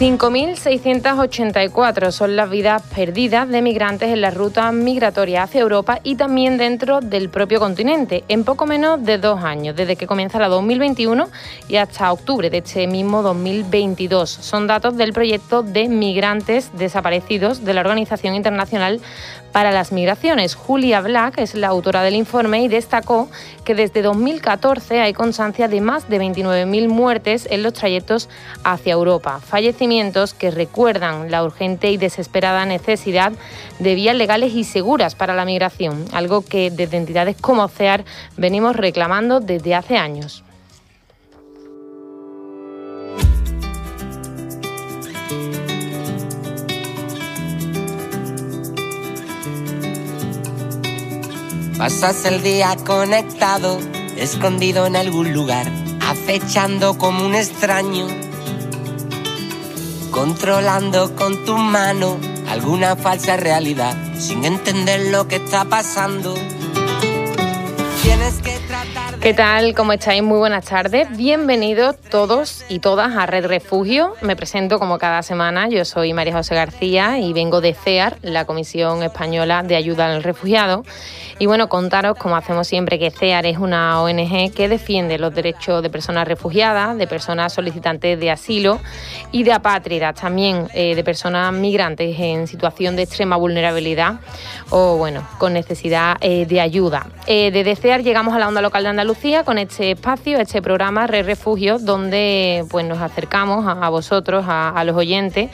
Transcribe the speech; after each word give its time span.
5.684 0.00 2.10
son 2.10 2.34
las 2.34 2.48
vidas 2.48 2.82
perdidas 2.94 3.46
de 3.50 3.60
migrantes 3.60 4.08
en 4.08 4.22
la 4.22 4.30
ruta 4.30 4.72
migratoria 4.72 5.42
hacia 5.42 5.60
Europa 5.60 6.00
y 6.02 6.14
también 6.14 6.56
dentro 6.56 7.02
del 7.02 7.28
propio 7.28 7.60
continente, 7.60 8.24
en 8.28 8.44
poco 8.44 8.64
menos 8.64 9.04
de 9.04 9.18
dos 9.18 9.44
años, 9.44 9.76
desde 9.76 9.96
que 9.96 10.06
comienza 10.06 10.38
la 10.38 10.48
2021 10.48 11.28
y 11.68 11.76
hasta 11.76 12.10
octubre 12.12 12.48
de 12.48 12.56
este 12.56 12.86
mismo 12.86 13.20
2022. 13.20 14.30
Son 14.30 14.66
datos 14.66 14.96
del 14.96 15.12
proyecto 15.12 15.62
de 15.62 15.86
migrantes 15.88 16.70
desaparecidos 16.78 17.66
de 17.66 17.74
la 17.74 17.82
Organización 17.82 18.34
Internacional 18.34 19.02
para 19.52 19.72
las 19.72 19.92
Migraciones. 19.92 20.54
Julia 20.54 21.00
Black 21.00 21.38
es 21.38 21.54
la 21.54 21.68
autora 21.68 22.02
del 22.02 22.14
informe 22.14 22.62
y 22.62 22.68
destacó 22.68 23.28
que 23.64 23.74
desde 23.74 24.02
2014 24.02 25.00
hay 25.00 25.12
constancia 25.12 25.68
de 25.68 25.80
más 25.80 26.08
de 26.08 26.20
29.000 26.20 26.88
muertes 26.88 27.46
en 27.50 27.62
los 27.62 27.72
trayectos 27.72 28.28
hacia 28.64 28.92
Europa, 28.92 29.40
fallecimientos 29.40 30.34
que 30.34 30.50
recuerdan 30.50 31.30
la 31.30 31.44
urgente 31.44 31.90
y 31.90 31.96
desesperada 31.96 32.64
necesidad 32.66 33.32
de 33.78 33.94
vías 33.94 34.16
legales 34.16 34.54
y 34.54 34.64
seguras 34.64 35.14
para 35.14 35.34
la 35.34 35.44
migración, 35.44 36.04
algo 36.12 36.44
que 36.44 36.70
desde 36.70 36.96
entidades 36.96 37.36
como 37.40 37.68
CEAR 37.68 38.04
venimos 38.36 38.76
reclamando 38.76 39.40
desde 39.40 39.74
hace 39.74 39.96
años. 39.96 40.44
Pasas 51.80 52.26
el 52.26 52.42
día 52.42 52.76
conectado, 52.84 53.78
escondido 54.14 54.84
en 54.84 54.96
algún 54.96 55.32
lugar, 55.32 55.66
acechando 56.06 56.98
como 56.98 57.24
un 57.24 57.34
extraño, 57.34 58.06
controlando 60.10 61.16
con 61.16 61.42
tu 61.46 61.56
mano 61.56 62.18
alguna 62.50 62.96
falsa 62.96 63.38
realidad, 63.38 63.96
sin 64.18 64.44
entender 64.44 65.10
lo 65.10 65.26
que 65.26 65.36
está 65.36 65.64
pasando. 65.64 66.34
¿Qué 69.20 69.34
tal? 69.34 69.74
¿Cómo 69.74 69.92
estáis? 69.92 70.22
Muy 70.22 70.38
buenas 70.38 70.64
tardes. 70.64 71.06
Bienvenidos 71.14 71.96
todos 72.10 72.64
y 72.70 72.78
todas 72.78 73.14
a 73.16 73.26
Red 73.26 73.46
Refugio. 73.46 74.14
Me 74.22 74.34
presento 74.34 74.78
como 74.78 74.98
cada 74.98 75.22
semana. 75.22 75.68
Yo 75.68 75.84
soy 75.84 76.14
María 76.14 76.32
José 76.32 76.54
García 76.54 77.18
y 77.18 77.34
vengo 77.34 77.60
de 77.60 77.74
CEAR, 77.74 78.16
la 78.22 78.46
Comisión 78.46 79.02
Española 79.02 79.62
de 79.62 79.76
Ayuda 79.76 80.06
al 80.06 80.22
Refugiado. 80.22 80.84
Y 81.40 81.46
bueno, 81.46 81.68
contaros, 81.68 82.16
como 82.16 82.36
hacemos 82.36 82.68
siempre, 82.68 82.98
que 82.98 83.10
CEAR 83.10 83.46
es 83.46 83.58
una 83.58 84.00
ONG 84.00 84.52
que 84.54 84.68
defiende 84.68 85.18
los 85.18 85.34
derechos 85.34 85.82
de 85.82 85.90
personas 85.90 86.28
refugiadas, 86.28 86.96
de 86.96 87.06
personas 87.08 87.52
solicitantes 87.52 88.20
de 88.20 88.30
asilo 88.30 88.78
y 89.32 89.42
de 89.42 89.52
apátridas, 89.52 90.14
también 90.20 90.68
eh, 90.74 90.94
de 90.94 91.02
personas 91.02 91.52
migrantes 91.52 92.14
en 92.20 92.46
situación 92.46 92.94
de 92.94 93.02
extrema 93.02 93.36
vulnerabilidad 93.36 94.20
o, 94.68 94.96
bueno, 94.96 95.26
con 95.38 95.52
necesidad 95.52 96.16
eh, 96.20 96.46
de 96.46 96.60
ayuda. 96.60 97.06
Eh, 97.26 97.50
desde 97.50 97.74
CEAR 97.74 98.02
llegamos 98.02 98.34
a 98.34 98.38
la 98.38 98.46
onda 98.46 98.60
local 98.60 98.84
de 98.84 98.90
Andalucía 98.90 99.10
Lucía 99.10 99.42
con 99.42 99.58
este 99.58 99.90
espacio, 99.90 100.38
este 100.38 100.62
programa 100.62 101.08
Re 101.08 101.24
Refugio, 101.24 101.80
donde 101.80 102.64
pues 102.70 102.86
nos 102.86 103.00
acercamos 103.00 103.66
a, 103.66 103.88
vosotros, 103.88 104.44
a, 104.46 104.84
los 104.84 104.94
oyentes. 104.94 105.50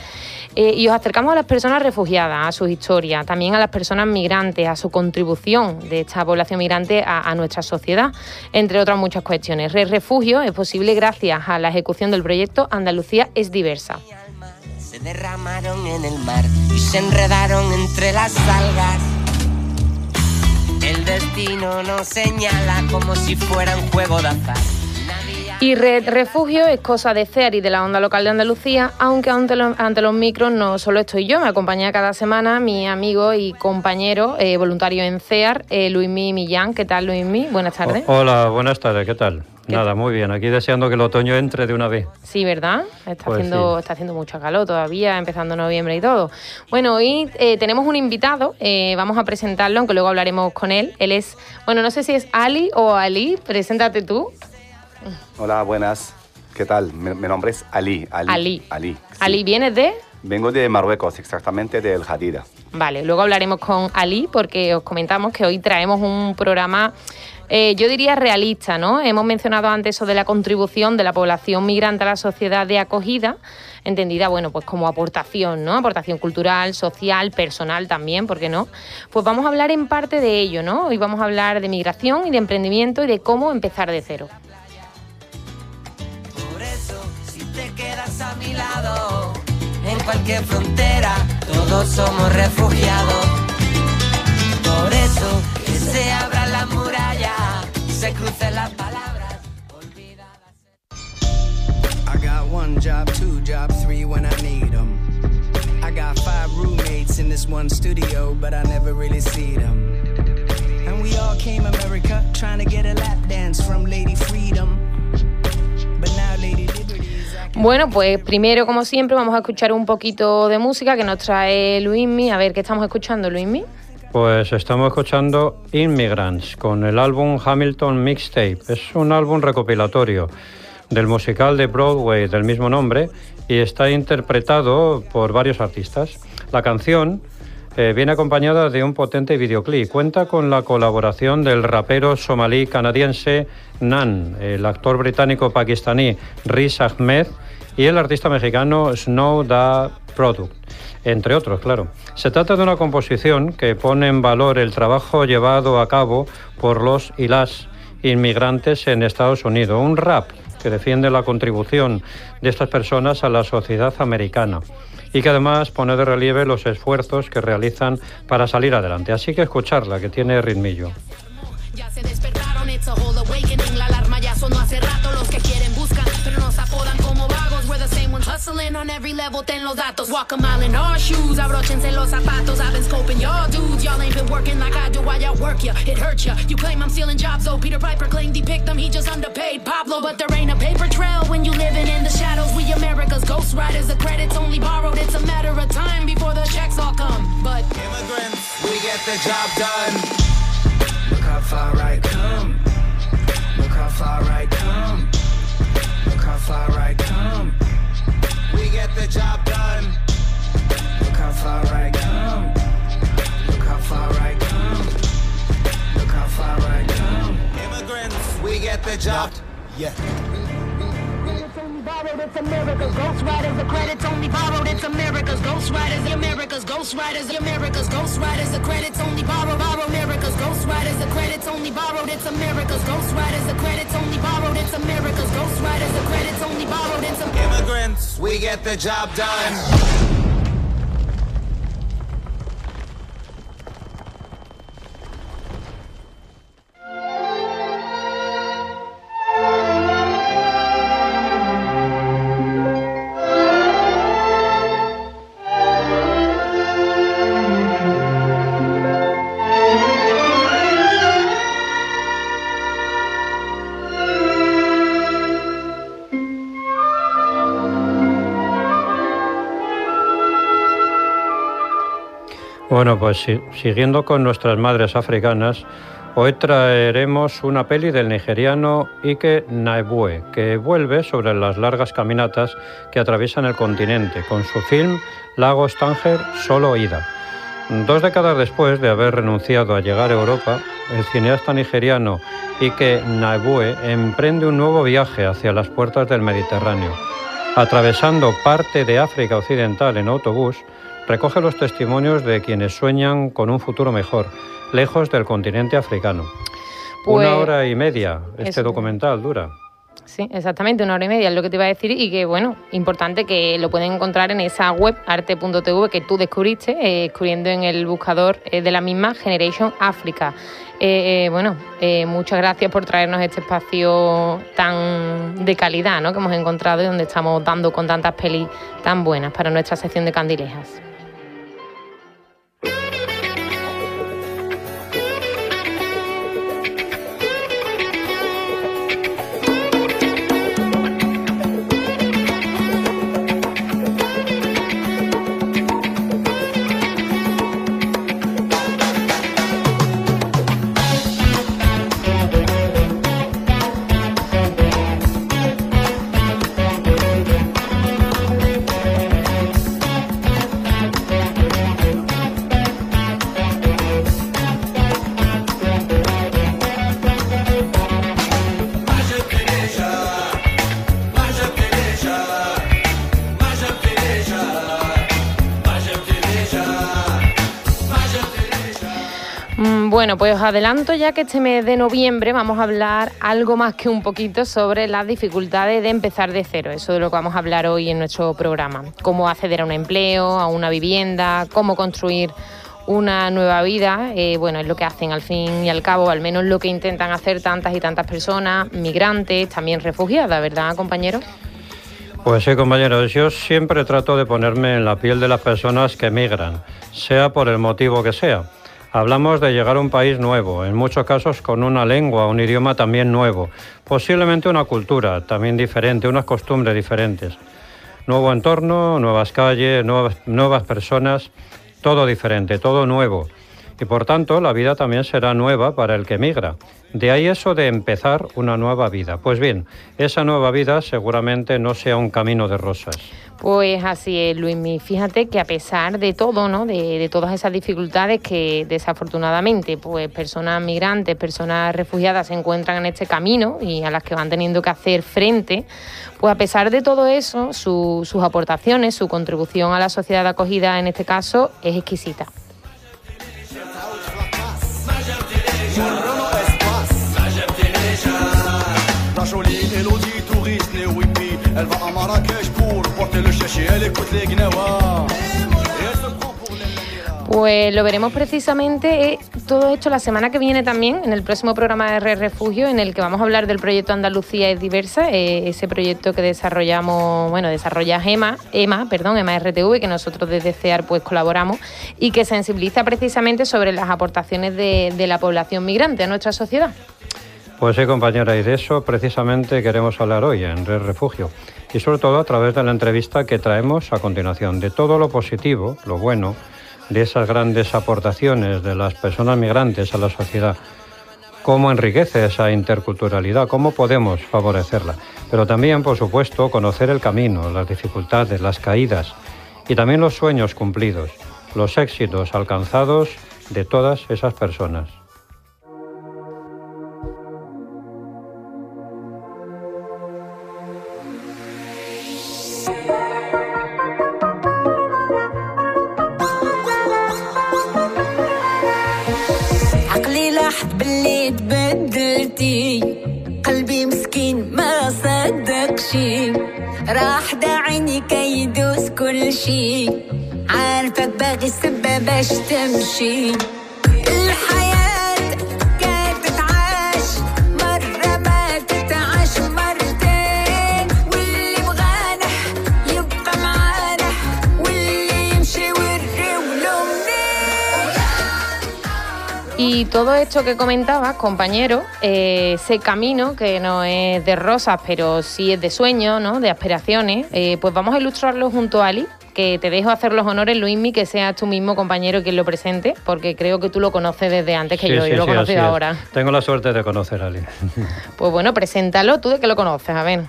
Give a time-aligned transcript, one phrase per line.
[0.56, 4.06] Eh, y os acercamos a las personas refugiadas, a su historia, también a las personas
[4.06, 8.12] migrantes, a su contribución de esta población migrante a, nuestra sociedad,
[8.52, 9.72] entre otras muchas cuestiones.
[9.72, 14.00] Re Refugio es posible gracias a la ejecución del proyecto Andalucía es diversa.
[14.78, 16.44] Se derramaron en el mar
[16.74, 19.16] y se enredaron entre las algas
[20.86, 24.56] el destino nos señala como si fuera un juego de azar.
[25.58, 29.30] Y Red Refugio es cosa de CEAR y de la onda local de Andalucía, aunque
[29.30, 33.32] ante los, ante los micros no solo estoy yo, me acompaña cada semana mi amigo
[33.32, 36.74] y compañero eh, voluntario en CEAR, eh, Luismi Millán.
[36.74, 37.48] ¿Qué tal, Luismi?
[37.50, 38.04] Buenas tardes.
[38.06, 39.44] hola, buenas tardes, ¿qué tal?
[39.66, 40.30] Nada, muy bien.
[40.30, 42.06] Aquí deseando que el otoño entre de una vez.
[42.22, 42.84] Sí, ¿verdad?
[43.06, 46.30] Está, pues haciendo, está haciendo mucho calor todavía, empezando noviembre y todo.
[46.70, 50.92] Bueno, hoy eh, tenemos un invitado, eh, vamos a presentarlo, aunque luego hablaremos con él.
[50.98, 54.30] Él es, bueno, no sé si es Ali o Ali, preséntate tú.
[55.38, 56.14] Hola, buenas.
[56.54, 56.92] ¿Qué tal?
[56.92, 58.08] Mi, nombre es Ali.
[58.10, 58.62] Ali.
[58.70, 58.96] Ali.
[59.20, 59.94] Ali, ¿vienes de?
[60.22, 62.44] Vengo de Marruecos, exactamente del Jadida.
[62.72, 66.92] Vale, luego hablaremos con Ali porque os comentamos que hoy traemos un programa
[67.48, 69.00] eh, yo diría realista, ¿no?
[69.00, 72.80] Hemos mencionado antes eso de la contribución de la población migrante a la sociedad de
[72.80, 73.36] acogida,
[73.84, 75.74] entendida, bueno, pues como aportación, ¿no?
[75.74, 78.66] Aportación cultural, social, personal también, ¿por qué no?
[79.10, 80.86] Pues vamos a hablar en parte de ello, ¿no?
[80.86, 84.28] Hoy vamos a hablar de migración y de emprendimiento y de cómo empezar de cero.
[89.86, 91.14] En cualquier frontera,
[91.46, 93.26] todos somos refugiados.
[94.62, 96.06] Por eso, que se
[98.06, 99.40] se crucen las palabras
[99.74, 100.52] olvidadas.
[102.06, 104.98] I got one job, two job, three when I need them.
[105.82, 109.92] I got five roommates in this one studio, but I never really see them.
[110.86, 114.85] And we all came America trying to get a lap dance from Lady Freedom.
[117.58, 121.80] Bueno, pues primero, como siempre, vamos a escuchar un poquito de música que nos trae
[121.80, 122.30] Luismi.
[122.30, 123.64] A ver, ¿qué estamos escuchando, Luismi?
[124.12, 128.58] Pues estamos escuchando Immigrants con el álbum Hamilton Mixtape.
[128.68, 130.28] Es un álbum recopilatorio
[130.90, 133.08] del musical de Broadway del mismo nombre
[133.48, 136.20] y está interpretado por varios artistas.
[136.52, 137.22] La canción
[137.78, 139.88] eh, viene acompañada de un potente videoclip.
[139.88, 143.46] Cuenta con la colaboración del rapero somalí canadiense
[143.80, 147.26] Nan, el actor británico pakistaní Riz Ahmed
[147.76, 150.54] y el artista mexicano Snow Da Product
[151.06, 151.86] entre otros, claro.
[152.16, 156.26] Se trata de una composición que pone en valor el trabajo llevado a cabo
[156.60, 157.68] por los y las
[158.02, 160.30] inmigrantes en Estados Unidos, un rap
[160.60, 162.02] que defiende la contribución
[162.42, 164.62] de estas personas a la sociedad americana
[165.12, 169.12] y que además pone de relieve los esfuerzos que realizan para salir adelante.
[169.12, 170.90] Así que escucharla, que tiene ritmillo.
[178.86, 180.10] On every level, ten los datos.
[180.10, 182.60] Walk a mile in our shoes, abrochense los zapatos.
[182.60, 183.84] I've been scoping y'all dudes.
[183.84, 185.00] Y'all ain't been working like I do.
[185.02, 185.74] Why y'all work ya?
[185.86, 186.36] It hurt ya.
[186.48, 187.58] You claim I'm stealing jobs, though.
[187.58, 188.78] Peter Piper claimed he picked them.
[188.78, 190.00] He just underpaid Pablo.
[190.00, 192.52] But there ain't a paper trail when you living in the shadows.
[192.56, 193.88] We America's ghost riders.
[193.88, 194.98] The credits only borrowed.
[194.98, 197.42] It's a matter of time before the checks all come.
[197.42, 199.94] But immigrants, we get the job done.
[201.10, 202.60] Look how far I come.
[203.58, 205.08] Look how far I come.
[206.06, 207.52] Look how far I come.
[208.66, 209.84] We get the job done.
[210.98, 212.52] Look how far I come.
[213.46, 214.86] Look how far I come.
[215.94, 217.38] Look how far I come.
[217.64, 219.30] Immigrants, we get the job.
[219.78, 220.55] Yeah.
[222.16, 223.56] Borrowed, it's America's Ghost Riders.
[223.56, 226.04] The credits only borrowed, it's America's Ghost Riders.
[226.04, 227.28] The America's Ghost Riders.
[227.28, 228.50] The America's Ghost Riders.
[228.52, 229.88] The credits only borrowed, borrowed.
[229.88, 230.98] America's Ghost Riders.
[230.98, 233.46] The credits only borrowed, it's America's Ghost Riders.
[233.46, 235.92] The credits only borrowed, it's America's Ghost Riders.
[235.92, 240.15] The credits only borrowed, it's Immigrants, we get the job done.
[272.76, 275.64] Bueno, pues si- siguiendo con nuestras madres africanas,
[276.14, 282.54] hoy traeremos una peli del nigeriano Ike Naebue, que vuelve sobre las largas caminatas
[282.92, 284.98] que atraviesan el continente, con su film
[285.38, 287.08] Lagos Tánger, Solo Ida.
[287.86, 290.58] Dos décadas después de haber renunciado a llegar a Europa,
[290.94, 292.20] el cineasta nigeriano
[292.60, 296.92] Ike Naebue emprende un nuevo viaje hacia las puertas del Mediterráneo.
[297.54, 300.62] Atravesando parte de África Occidental en autobús,
[301.08, 304.26] recoge los testimonios de quienes sueñan con un futuro mejor,
[304.72, 306.24] lejos del continente africano.
[307.04, 308.62] Pues- Una hora y media este Eso.
[308.64, 309.50] documental dura.
[310.04, 312.24] Sí, exactamente, una hora y media es lo que te iba a decir y que,
[312.24, 317.50] bueno, importante que lo pueden encontrar en esa web arte.tv que tú descubriste, eh, escribiendo
[317.50, 320.32] en el buscador eh, de la misma Generation Africa.
[320.78, 326.12] Eh, eh, bueno, eh, muchas gracias por traernos este espacio tan de calidad ¿no?
[326.12, 328.46] que hemos encontrado y donde estamos dando con tantas pelis
[328.84, 330.80] tan buenas para nuestra sección de candilejas.
[380.18, 384.02] Pues adelanto ya que este mes de noviembre vamos a hablar algo más que un
[384.02, 386.70] poquito sobre las dificultades de empezar de cero.
[386.70, 388.84] Eso de lo que vamos a hablar hoy en nuestro programa.
[389.02, 392.30] Cómo acceder a un empleo, a una vivienda, cómo construir
[392.86, 394.12] una nueva vida.
[394.14, 396.68] Eh, bueno, es lo que hacen al fin y al cabo, al menos lo que
[396.68, 401.20] intentan hacer tantas y tantas personas, migrantes, también refugiadas, ¿verdad, compañero?
[402.24, 406.06] Pues sí, compañeros, yo siempre trato de ponerme en la piel de las personas que
[406.06, 408.44] emigran, sea por el motivo que sea.
[408.96, 412.76] Hablamos de llegar a un país nuevo, en muchos casos con una lengua, un idioma
[412.76, 413.50] también nuevo,
[413.84, 417.36] posiblemente una cultura también diferente, unas costumbres diferentes.
[418.06, 421.30] Nuevo entorno, nuevas calles, nuevas, personas,
[421.82, 423.28] todo diferente, todo nuevo.
[423.78, 426.56] Y por tanto, la vida también será nueva para el que emigra.
[426.98, 429.18] De ahí eso de empezar una nueva vida.
[429.18, 429.66] Pues bien,
[429.98, 432.96] esa nueva vida seguramente no sea un camino de rosas.
[433.38, 434.78] Pues así es, Luismi.
[434.80, 436.64] Fíjate que a pesar de todo, ¿no?
[436.64, 443.04] De, todas esas dificultades que desafortunadamente, pues personas migrantes, personas refugiadas se encuentran en este
[443.04, 445.66] camino y a las que van teniendo que hacer frente,
[446.18, 450.78] pues a pesar de todo eso, su- sus aportaciones, su contribución a la sociedad acogida
[450.78, 452.24] en este caso es exquisita.
[467.26, 469.18] Pues lo veremos precisamente eh,
[469.48, 472.78] todo esto la semana que viene también, en el próximo programa de Red Refugio, en
[472.78, 477.28] el que vamos a hablar del proyecto Andalucía es diversa, eh, ese proyecto que desarrollamos,
[477.30, 481.58] bueno, desarrolla EMA, EMA, perdón, EMA RTV, que nosotros desde CEAR pues colaboramos
[481.98, 486.70] y que sensibiliza precisamente sobre las aportaciones de la población migrante a nuestra sociedad.
[487.58, 491.30] Pues sí, compañera, y de eso precisamente queremos hablar hoy en Red Refugio.
[491.72, 495.08] Y sobre todo a través de la entrevista que traemos a continuación, de todo lo
[495.08, 496.36] positivo, lo bueno,
[496.90, 500.54] de esas grandes aportaciones de las personas migrantes a la sociedad.
[501.42, 504.94] Cómo enriquece esa interculturalidad, cómo podemos favorecerla.
[505.30, 509.14] Pero también, por supuesto, conocer el camino, las dificultades, las caídas
[509.66, 511.10] y también los sueños cumplidos,
[511.54, 513.08] los éxitos alcanzados
[513.48, 515.05] de todas esas personas.
[559.58, 565.22] Y todo esto que comentabas, compañero, eh, ese camino que no es de rosas, pero
[565.22, 566.40] sí es de sueños, ¿no?
[566.40, 570.26] de aspiraciones, eh, pues vamos a ilustrarlo junto a Ali, que te dejo hacer los
[570.26, 573.92] honores, Luismi, que seas tú mismo compañero quien lo presente, porque creo que tú lo
[573.92, 575.58] conoces desde antes que Sí, yo, sí, yo lo sí, es.
[575.58, 575.96] ahora.
[576.12, 577.40] Tengo la suerte de conocer a Ali.
[578.16, 580.24] Pues bueno, preséntalo, tú de que lo conoces, a ver.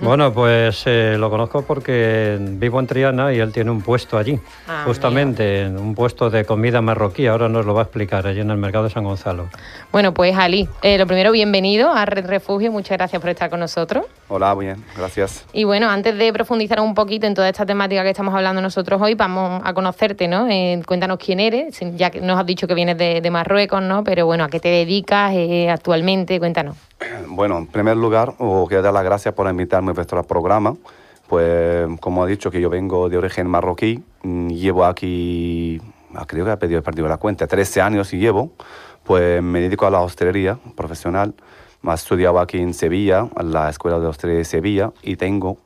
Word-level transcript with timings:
Bueno, 0.00 0.32
pues 0.32 0.82
eh, 0.86 1.16
lo 1.18 1.30
conozco 1.30 1.62
porque 1.62 2.36
vivo 2.40 2.80
en 2.80 2.86
Triana 2.86 3.32
y 3.32 3.38
él 3.38 3.52
tiene 3.52 3.70
un 3.70 3.82
puesto 3.82 4.18
allí, 4.18 4.38
Ah, 4.66 4.82
justamente, 4.84 5.62
en 5.62 5.78
un 5.78 5.94
puesto 5.94 6.30
de 6.30 6.44
comida 6.44 6.80
marroquí. 6.80 7.26
Ahora 7.26 7.48
nos 7.48 7.64
lo 7.64 7.74
va 7.74 7.82
a 7.82 7.84
explicar 7.84 8.26
allí 8.26 8.40
en 8.40 8.50
el 8.50 8.56
mercado 8.58 8.84
de 8.84 8.90
San 8.90 9.04
Gonzalo. 9.04 9.48
Bueno, 9.92 10.12
pues 10.12 10.36
Ali, 10.36 10.68
eh, 10.82 10.98
lo 10.98 11.06
primero, 11.06 11.32
bienvenido 11.32 11.90
a 11.90 12.04
Red 12.04 12.26
Refugio, 12.26 12.70
muchas 12.72 12.98
gracias 12.98 13.20
por 13.20 13.30
estar 13.30 13.50
con 13.50 13.60
nosotros. 13.60 14.06
Hola, 14.28 14.54
muy 14.54 14.66
bien, 14.66 14.84
gracias. 14.96 15.46
Y 15.52 15.64
bueno, 15.64 15.88
antes 15.88 16.16
de 16.18 16.32
profundizar 16.32 16.80
un 16.80 16.94
poquito 16.94 17.26
en 17.26 17.34
toda 17.34 17.48
esta 17.48 17.64
temática 17.64 18.02
que 18.02 18.10
estamos 18.10 18.34
hablando 18.34 18.60
nosotros 18.60 19.00
hoy, 19.00 19.14
vamos 19.14 19.62
a 19.64 19.72
conocerte, 19.72 20.28
¿no? 20.28 20.48
Eh, 20.48 20.82
cuéntanos 20.86 21.18
quién 21.18 21.40
eres, 21.40 21.78
ya 21.96 22.10
que 22.10 22.20
nos 22.20 22.38
has 22.38 22.46
dicho 22.46 22.66
que 22.66 22.74
vienes 22.74 22.98
de, 22.98 23.20
de 23.20 23.30
Marruecos, 23.30 23.80
¿no? 23.82 24.04
Pero 24.04 24.26
bueno, 24.26 24.44
¿a 24.44 24.48
qué 24.48 24.60
te 24.60 24.68
dedicas 24.68 25.32
eh, 25.34 25.70
actualmente? 25.70 26.38
Cuéntanos. 26.38 26.76
Bueno, 27.28 27.58
en 27.58 27.66
primer 27.66 27.96
lugar, 27.96 28.34
os 28.38 28.68
quiero 28.68 28.82
dar 28.82 28.92
las 28.92 29.04
gracias 29.04 29.34
por 29.34 29.48
invitarme 29.48 29.90
a 29.90 29.94
vuestro 29.94 30.22
programa. 30.24 30.76
Pues, 31.26 31.86
como 32.00 32.22
ha 32.22 32.26
dicho, 32.26 32.50
que 32.50 32.60
yo 32.60 32.70
vengo 32.70 33.08
de 33.08 33.18
origen 33.18 33.46
marroquí, 33.46 34.02
mm, 34.22 34.48
llevo 34.48 34.84
aquí, 34.84 35.80
ah, 36.14 36.24
creo 36.26 36.44
que 36.44 36.52
he 36.52 36.56
perdido, 36.56 36.80
he 36.80 36.82
perdido 36.82 37.08
la 37.08 37.18
cuenta, 37.18 37.46
13 37.46 37.80
años 37.80 38.12
y 38.12 38.18
llevo. 38.18 38.52
Pues 39.04 39.42
me 39.42 39.60
dedico 39.60 39.86
a 39.86 39.90
la 39.90 40.00
hostelería 40.00 40.58
profesional. 40.76 41.34
He 41.82 41.94
estudiado 41.94 42.40
aquí 42.40 42.58
en 42.58 42.74
Sevilla, 42.74 43.28
en 43.38 43.52
la 43.52 43.70
Escuela 43.70 43.98
de 43.98 44.06
Hostelería 44.06 44.38
de 44.38 44.44
Sevilla, 44.44 44.92
y 45.02 45.16
tengo 45.16 45.58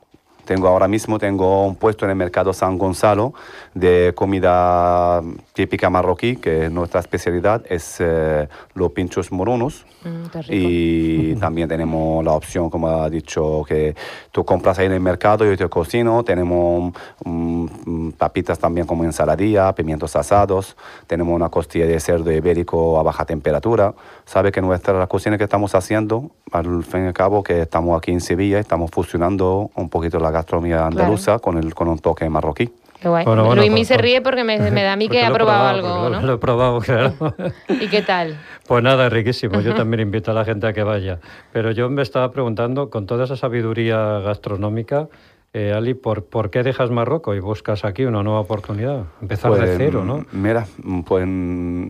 Tengo 0.45 0.67
ahora 0.67 0.87
mismo 0.87 1.19
tengo 1.19 1.65
un 1.65 1.75
puesto 1.75 2.05
en 2.05 2.11
el 2.11 2.17
mercado 2.17 2.53
San 2.53 2.77
Gonzalo 2.77 3.33
de 3.73 4.13
comida 4.15 5.21
típica 5.53 5.89
marroquí, 5.89 6.35
que 6.35 6.69
nuestra 6.69 6.99
especialidad 6.99 7.63
es 7.69 7.97
eh, 7.99 8.47
los 8.73 8.91
pinchos 8.91 9.31
morunos. 9.31 9.85
Mm. 10.03 10.39
Y 10.49 11.35
también 11.39 11.69
tenemos 11.69 12.23
la 12.25 12.33
opción, 12.33 12.69
como 12.69 12.87
ha 12.89 13.09
dicho, 13.09 13.63
que 13.67 13.95
tú 14.31 14.43
compras 14.43 14.79
ahí 14.79 14.87
en 14.87 14.93
el 14.93 14.99
mercado, 14.99 15.45
yo 15.45 15.55
te 15.55 15.69
cocino. 15.69 16.23
Tenemos 16.23 16.93
mm, 17.23 18.09
papitas 18.11 18.59
también 18.59 18.85
como 18.85 19.03
ensaladilla, 19.03 19.73
pimientos 19.73 20.15
asados. 20.15 20.75
Tenemos 21.07 21.33
una 21.33 21.49
costilla 21.49 21.85
de 21.85 21.99
cerdo 21.99 22.31
ibérico 22.31 22.99
a 22.99 23.03
baja 23.03 23.25
temperatura. 23.25 23.93
Sabe 24.25 24.51
que 24.51 24.61
nuestra 24.61 25.07
cocina 25.07 25.37
que 25.37 25.45
estamos 25.45 25.75
haciendo, 25.75 26.31
al 26.51 26.83
fin 26.83 27.05
y 27.05 27.07
al 27.07 27.13
cabo, 27.13 27.43
que 27.43 27.61
estamos 27.61 27.97
aquí 27.97 28.11
en 28.11 28.21
Sevilla, 28.21 28.59
estamos 28.59 28.91
fusionando 28.91 29.71
un 29.75 29.89
poquito 29.89 30.19
la 30.19 30.31
gastronomía 30.33 30.85
andaluza 30.87 31.39
con, 31.39 31.57
el, 31.57 31.73
con 31.73 31.87
un 31.87 31.99
toque 31.99 32.27
marroquí. 32.29 32.69
Qué 32.99 33.09
guay. 33.09 33.25
Bueno, 33.25 33.43
bueno, 33.45 33.61
Luismi 33.61 33.79
pues- 33.81 33.87
se 33.89 33.97
ríe 33.97 34.21
porque 34.21 34.43
me, 34.43 34.57
me 34.71 34.83
da 34.83 34.93
a 34.93 34.95
mí 34.95 35.07
que 35.09 35.23
ha 35.23 35.31
probado 35.31 35.73
porque 35.81 35.87
algo, 35.87 36.09
lo- 36.09 36.21
¿no? 36.21 36.27
Lo 36.27 36.33
he 36.33 36.37
probado, 36.37 36.79
claro. 36.79 37.13
¿Y 37.69 37.87
qué 37.87 38.01
tal? 38.01 38.37
Pues 38.67 38.83
nada, 38.83 39.09
riquísimo. 39.09 39.59
Yo 39.61 39.75
también 39.75 40.01
invito 40.01 40.31
a 40.31 40.33
la 40.33 40.45
gente 40.45 40.67
a 40.67 40.73
que 40.73 40.83
vaya. 40.83 41.19
Pero 41.51 41.71
yo 41.71 41.89
me 41.89 42.01
estaba 42.01 42.31
preguntando, 42.31 42.89
con 42.89 43.05
toda 43.05 43.25
esa 43.25 43.35
sabiduría 43.35 44.19
gastronómica, 44.19 45.07
eh, 45.55 45.73
Ali, 45.75 45.93
¿por, 45.93 46.23
¿por 46.25 46.49
qué 46.49 46.63
dejas 46.63 46.89
Marruecos 46.89 47.35
y 47.35 47.39
buscas 47.39 47.83
aquí 47.85 48.05
una 48.05 48.23
nueva 48.23 48.39
oportunidad? 48.39 49.03
Empezar 49.21 49.51
de 49.51 49.57
Pues, 49.59 49.75
cero, 49.77 50.03
¿no? 50.05 50.25
Mira, 50.31 50.65
pues 51.05 51.27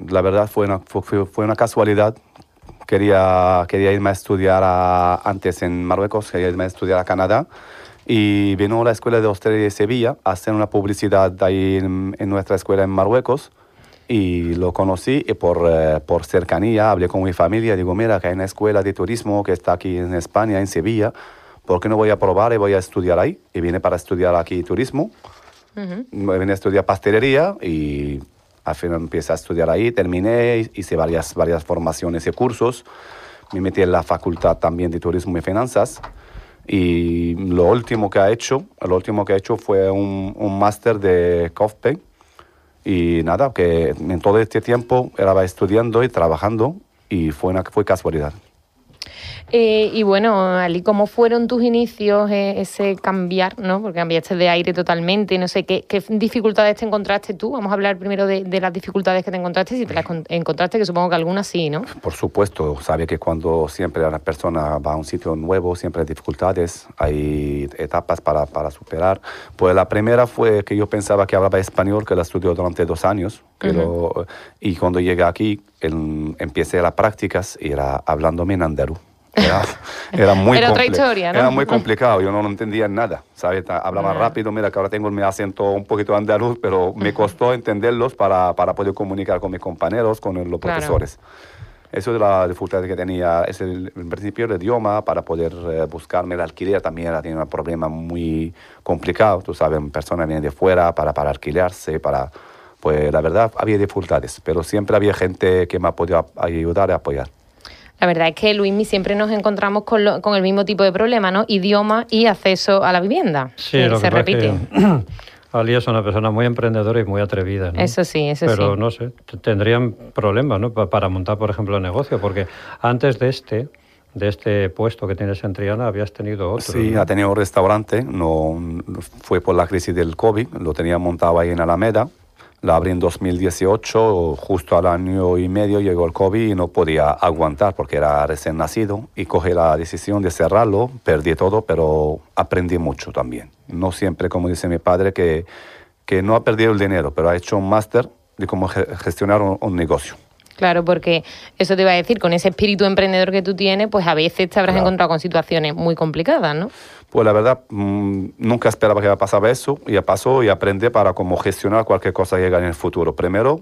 la 0.10 0.22
verdad 0.22 0.50
fue 0.50 0.66
una, 0.66 0.80
fue- 0.80 1.02
fue, 1.04 1.26
fue 1.28 1.46
una 1.46 1.56
casualidad. 1.56 2.16
Quería, 2.88 3.66
quería 3.68 3.92
irme 3.94 4.10
a 4.10 4.14
estudiar 4.14 4.62
a- 4.66 5.16
antes 5.24 5.62
en 5.62 5.86
Marruecos, 5.86 6.32
quería 6.32 6.50
irme 6.50 6.66
a 6.66 6.68
estudiar 6.68 7.00
a 7.00 7.06
Canadá. 7.06 7.48
Y 8.06 8.56
vino 8.56 8.82
a 8.82 8.86
la 8.86 8.92
Escuela 8.92 9.22
de 9.22 9.28
Hostelería 9.28 9.66
de 9.66 9.72
Sevilla 9.72 10.18
a 10.24 10.32
hacer 10.32 10.54
una 10.54 10.70
publicidad 10.70 11.42
ahí 11.42 11.78
en, 11.78 12.16
en 12.20 12.30
nuestra 12.30 12.56
escuela 12.56 12.84
en 12.84 12.90
Marruecos. 12.90 13.52
Y 14.08 14.56
lo 14.56 14.74
conocí 14.74 15.24
y 15.26 15.34
por, 15.34 15.66
eh, 15.70 16.02
por 16.06 16.26
cercanía 16.26 16.92
hablé 16.92 17.08
con 17.08 17.24
mi 17.24 17.32
familia. 17.32 17.76
Digo, 17.76 17.96
mira, 17.96 18.20
que 18.20 18.28
hay 18.28 18.34
una 18.34 18.44
escuela 18.44 18.84
de 18.84 18.94
turismo 18.94 19.44
que 19.44 19.54
está 19.54 19.74
aquí 19.74 19.98
en 19.98 20.14
España, 20.14 20.60
en 20.60 20.68
Sevilla. 20.68 21.14
¿Por 21.66 21.80
qué 21.80 21.88
no 21.88 21.96
voy 21.96 22.10
a 22.10 22.20
probar 22.20 22.52
y 22.52 22.58
voy 22.58 22.74
a 22.74 22.80
estudiar 22.80 23.18
ahí? 23.20 23.40
Y 23.54 23.62
vine 23.62 23.80
para 23.80 23.96
estudiar 23.96 24.36
aquí 24.36 24.62
turismo. 24.64 25.10
Ujú. 25.76 26.06
Me 26.12 26.38
vine 26.38 26.52
a 26.52 26.56
estudiar 26.56 26.86
pastelería 26.86 27.56
y 27.62 28.20
al 28.66 28.76
final 28.76 28.98
empecé 28.98 29.32
a 29.32 29.36
estudiar 29.36 29.70
ahí, 29.70 29.92
terminé, 29.92 30.70
hice 30.74 30.96
varias, 30.98 31.34
varias 31.34 31.64
formaciones 31.64 32.28
y 32.28 32.32
cursos. 32.32 32.84
Me 33.54 33.62
metí 33.62 33.82
en 33.82 33.92
la 33.92 34.04
facultad 34.04 34.58
también 34.58 34.92
de 34.92 35.00
turismo 35.00 35.38
y 35.38 35.42
finanzas. 35.42 36.02
Y 36.68 37.36
lo 37.36 37.66
último 37.66 38.10
que 38.10 38.20
ha 38.20 38.32
hecho, 38.32 38.66
lo 38.82 38.96
último 38.96 39.26
que 39.26 39.34
ha 39.34 39.38
hecho 39.38 39.58
fue 39.58 39.90
un, 39.92 40.34
un 40.38 40.60
máster 40.60 41.00
de 41.00 41.52
COFPE. 41.54 42.00
Y 42.86 43.22
nada, 43.24 43.54
que 43.54 43.90
en 43.90 44.20
todo 44.20 44.40
este 44.40 44.62
tiempo 44.62 45.12
era 45.18 45.44
estudiando 45.44 46.04
y 46.04 46.10
trabajando 46.10 46.76
y 47.10 47.32
fue 47.32 47.52
una 47.52 47.64
fue 47.64 47.86
casualidad. 47.86 48.34
Eh, 49.52 49.92
y 49.94 50.04
bueno, 50.04 50.48
Ali, 50.56 50.82
¿cómo 50.82 51.06
fueron 51.06 51.48
tus 51.48 51.62
inicios, 51.64 52.32
eh, 52.32 52.56
ese 52.62 52.96
cambiar, 52.96 53.60
¿no? 53.60 53.82
Porque 53.82 54.00
cambiaste 54.00 54.36
de 54.36 54.50
aire 54.50 54.74
totalmente, 54.74 55.38
no 55.38 55.48
sé, 55.48 55.64
¿qué, 55.66 55.84
qué 55.88 56.04
dificultades 56.10 56.78
te 56.78 56.86
encontraste 56.86 57.34
tú? 57.36 57.52
Vamos 57.52 57.70
a 57.70 57.74
hablar 57.74 57.98
primero 57.98 58.26
de, 58.26 58.44
de 58.44 58.60
las 58.62 58.74
dificultades 58.74 59.24
que 59.24 59.30
te 59.32 59.38
encontraste, 59.38 59.76
si 59.78 59.86
te 59.86 59.94
las 59.94 60.06
con- 60.06 60.24
encontraste, 60.30 60.80
que 60.80 60.86
supongo 60.86 61.10
que 61.10 61.16
algunas 61.16 61.46
sí, 61.46 61.70
¿no? 61.70 61.84
Por 62.02 62.14
supuesto, 62.14 62.80
sabe 62.82 63.06
que 63.06 63.20
cuando 63.20 63.68
siempre 63.70 64.06
una 64.08 64.20
persona 64.20 64.80
va 64.80 64.94
a 64.94 64.96
un 64.96 65.06
sitio 65.06 65.36
nuevo, 65.36 65.76
siempre 65.76 66.02
hay 66.02 66.08
dificultades, 66.08 66.88
hay 66.98 67.70
etapas 67.78 68.22
para, 68.22 68.46
para 68.48 68.72
superar. 68.72 69.22
Pues 69.56 69.76
la 69.76 69.88
primera 69.88 70.26
fue 70.26 70.64
que 70.64 70.76
yo 70.76 70.88
pensaba 70.88 71.28
que 71.28 71.36
hablaba 71.36 71.60
español, 71.60 72.06
que 72.06 72.16
la 72.16 72.24
estudió 72.24 72.56
durante 72.56 72.86
dos 72.86 73.06
años, 73.06 73.44
que 73.60 73.72
lo- 73.74 74.26
y 74.60 74.76
cuando 74.76 75.00
llegué 75.00 75.24
aquí, 75.24 75.62
el- 75.88 76.36
empecé 76.40 76.82
las 76.82 76.94
prácticas 76.94 77.58
y 77.62 77.72
era 77.72 77.98
hablándome 78.06 78.54
en 78.56 78.64
andaluz. 78.64 78.98
Era, 79.36 79.62
era 80.12 80.34
muy 80.36 80.58
Era 80.58 80.72
otra 80.72 80.86
historia, 80.86 81.34
¿no? 81.34 81.40
Era 81.40 81.50
muy 81.50 81.66
complicado, 81.66 82.22
yo 82.22 82.32
no 82.32 82.42
lo 82.42 82.48
entendía 82.48 82.88
nada, 82.88 83.24
¿sabes? 83.34 83.64
Hablaba 83.68 84.14
rápido, 84.14 84.52
mira 84.52 84.70
que 84.72 84.78
ahora 84.80 84.90
tengo 84.90 85.10
mi 85.12 85.22
acento 85.24 85.72
un 85.72 85.86
poquito 85.86 86.16
andaluz, 86.16 86.58
pero 86.62 86.94
me 86.96 87.14
costó 87.14 87.54
entenderlos 87.54 88.14
para, 88.16 88.54
para 88.54 88.74
poder 88.74 88.94
comunicar 88.94 89.40
con 89.40 89.52
mis 89.52 89.60
compañeros, 89.60 90.22
con 90.22 90.36
los 90.36 90.44
Claro. 90.46 90.60
profesores. 90.60 91.20
Eso 91.92 92.14
es 92.14 92.20
la 92.20 92.48
dificultad 92.48 92.84
que 92.84 92.96
tenía, 92.96 93.44
es 93.44 93.62
el, 93.62 93.92
en 93.96 94.10
principio 94.10 94.46
el 94.46 94.54
idioma, 94.54 95.04
para 95.06 95.22
poder 95.24 95.52
eh, 95.54 95.86
buscarme 95.90 96.34
el 96.36 96.42
alquiler 96.42 96.82
también 96.82 97.10
era 97.10 97.22
tenía 97.22 97.38
un 97.38 97.48
problema 97.48 97.88
muy 97.88 98.52
complicado, 98.82 99.42
tú 99.44 99.54
sabes, 99.54 99.78
una 99.80 99.92
persona 99.92 100.26
viene 100.26 100.42
de 100.42 100.50
fuera 100.52 100.94
para, 100.96 101.14
para 101.14 101.30
alquilarse, 101.32 102.00
para... 102.00 102.32
Pues 102.84 103.14
la 103.14 103.22
verdad 103.22 103.50
había 103.56 103.78
dificultades, 103.78 104.42
pero 104.44 104.62
siempre 104.62 104.98
había 104.98 105.14
gente 105.14 105.70
que 105.70 105.80
me 105.80 105.88
ha 105.88 105.94
podido 105.94 106.26
ayudar 106.36 106.90
y 106.90 106.92
apoyar. 106.92 107.30
La 108.02 108.08
verdad 108.08 108.28
es 108.28 108.36
que, 108.36 108.54
Luismi, 108.54 108.84
siempre 108.84 109.16
nos 109.16 109.32
encontramos 109.32 109.86
con, 109.86 110.04
lo- 110.04 110.22
con 110.22 110.36
el 110.36 110.42
mismo 110.42 110.66
tipo 110.66 110.84
de 110.84 110.92
problema, 110.92 111.32
¿no? 111.32 111.46
Idioma 111.48 112.06
y 112.10 112.26
acceso 112.26 112.84
a 112.84 112.92
la 112.92 113.00
vivienda. 113.00 113.52
Sí, 113.56 113.78
que 113.78 113.88
lo 113.88 113.96
se 113.96 114.10
que 114.10 114.10
repite. 114.10 114.40
que 114.52 115.04
Ali 115.54 115.76
es 115.76 115.88
una 115.88 116.04
persona 116.04 116.30
muy 116.30 116.46
emprendedora 116.46 117.00
y 117.00 117.06
muy 117.06 117.22
atrevida. 117.22 117.72
¿no? 117.72 117.80
Eso 117.80 118.04
sí, 118.04 118.28
eso 118.28 118.48
Pero 118.48 118.74
sí. 118.74 118.80
no 118.82 118.92
sé, 118.92 119.12
tendrían 119.42 119.94
problemas 120.14 120.60
¿no? 120.60 120.74
Pa- 120.74 120.90
para 120.90 121.08
montar, 121.08 121.38
por 121.38 121.50
ejemplo, 121.52 121.78
el 121.78 121.84
negocio, 121.84 122.20
porque 122.20 122.48
antes 122.82 123.18
de 123.18 123.30
este, 123.30 123.70
de 124.14 124.28
este 124.28 124.70
puesto 124.72 125.08
que 125.08 125.16
tienes 125.16 125.42
en 125.46 125.54
Triana, 125.54 125.88
habías 125.88 126.12
tenido 126.12 126.52
otro. 126.52 126.74
Sí, 126.74 126.92
¿no? 126.92 127.02
ha 127.02 127.06
tenido 127.06 127.30
un 127.30 127.38
restaurante, 127.38 128.04
no 128.04 128.60
fue 129.22 129.40
por 129.40 129.56
la 129.56 129.68
crisis 129.68 129.96
del 129.96 130.18
COVID, 130.18 130.48
lo 130.60 130.74
tenía 130.74 130.98
montado 130.98 131.40
ahí 131.40 131.52
en 131.52 131.62
Alameda, 131.62 132.10
la 132.64 132.78
abrí 132.78 132.92
en 132.92 133.00
2018, 133.00 134.36
justo 134.38 134.78
al 134.78 134.88
año 134.88 135.38
y 135.38 135.48
medio 135.50 135.80
llegó 135.82 136.06
el 136.06 136.14
COVID 136.14 136.48
y 136.52 136.56
no 136.56 136.70
podía 136.70 137.10
aguantar 137.10 137.76
porque 137.76 137.98
era 137.98 138.26
recién 138.26 138.58
nacido 138.58 139.10
y 139.16 139.26
cogí 139.26 139.52
la 139.52 139.76
decisión 139.78 140.22
de 140.22 140.32
cerrarlo, 140.32 140.90
perdí 141.04 141.36
todo, 141.36 141.62
pero 141.64 142.20
aprendí 142.36 142.78
mucho 142.78 143.12
también. 143.12 143.52
No 143.68 143.92
siempre, 143.92 144.30
como 144.30 144.48
dice 144.48 144.68
mi 144.70 144.80
padre, 144.80 145.12
que, 145.14 145.46
que 146.06 146.22
no 146.22 146.36
ha 146.36 146.44
perdido 146.44 146.72
el 146.72 146.80
dinero, 146.80 147.12
pero 147.14 147.30
ha 147.30 147.36
hecho 147.36 147.58
un 147.58 147.70
máster 147.70 148.10
de 148.38 148.48
cómo 148.48 148.68
ge- 148.70 148.88
gestionar 148.98 149.42
un- 149.42 149.58
un 149.60 149.76
negocio. 149.76 150.16
Claro, 150.56 150.86
porque 150.86 151.24
eso 151.58 151.76
te 151.76 151.82
iba 151.82 151.92
a 151.92 151.96
decir, 151.96 152.20
con 152.20 152.32
ese 152.32 152.48
espíritu 152.50 152.86
emprendedor 152.86 153.32
que 153.32 153.42
tú 153.42 153.56
tienes, 153.56 153.88
pues 153.90 154.06
a 154.08 154.14
veces 154.14 154.50
te 154.50 154.60
habrás 154.60 154.74
Claro. 154.76 154.88
encontrado 154.88 155.10
con 155.10 155.20
situaciones 155.20 155.74
muy 155.76 155.96
complicadas, 155.96 156.56
¿no? 156.56 156.70
Pues 157.14 157.26
la 157.26 157.32
verdad, 157.32 157.60
mm, 157.70 158.30
nunca 158.40 158.70
esperaba 158.70 159.00
que 159.00 159.16
pasaba 159.18 159.52
eso, 159.52 159.78
y 159.86 159.94
ya 159.94 160.02
pasó 160.02 160.42
y 160.42 160.50
aprendí 160.50 160.90
para 160.90 161.14
cómo 161.14 161.38
gestionar 161.38 161.86
cualquier 161.86 162.12
cosa 162.12 162.38
que 162.38 162.42
llega 162.42 162.58
en 162.58 162.64
el 162.66 162.74
futuro. 162.74 163.16
Primero, 163.16 163.60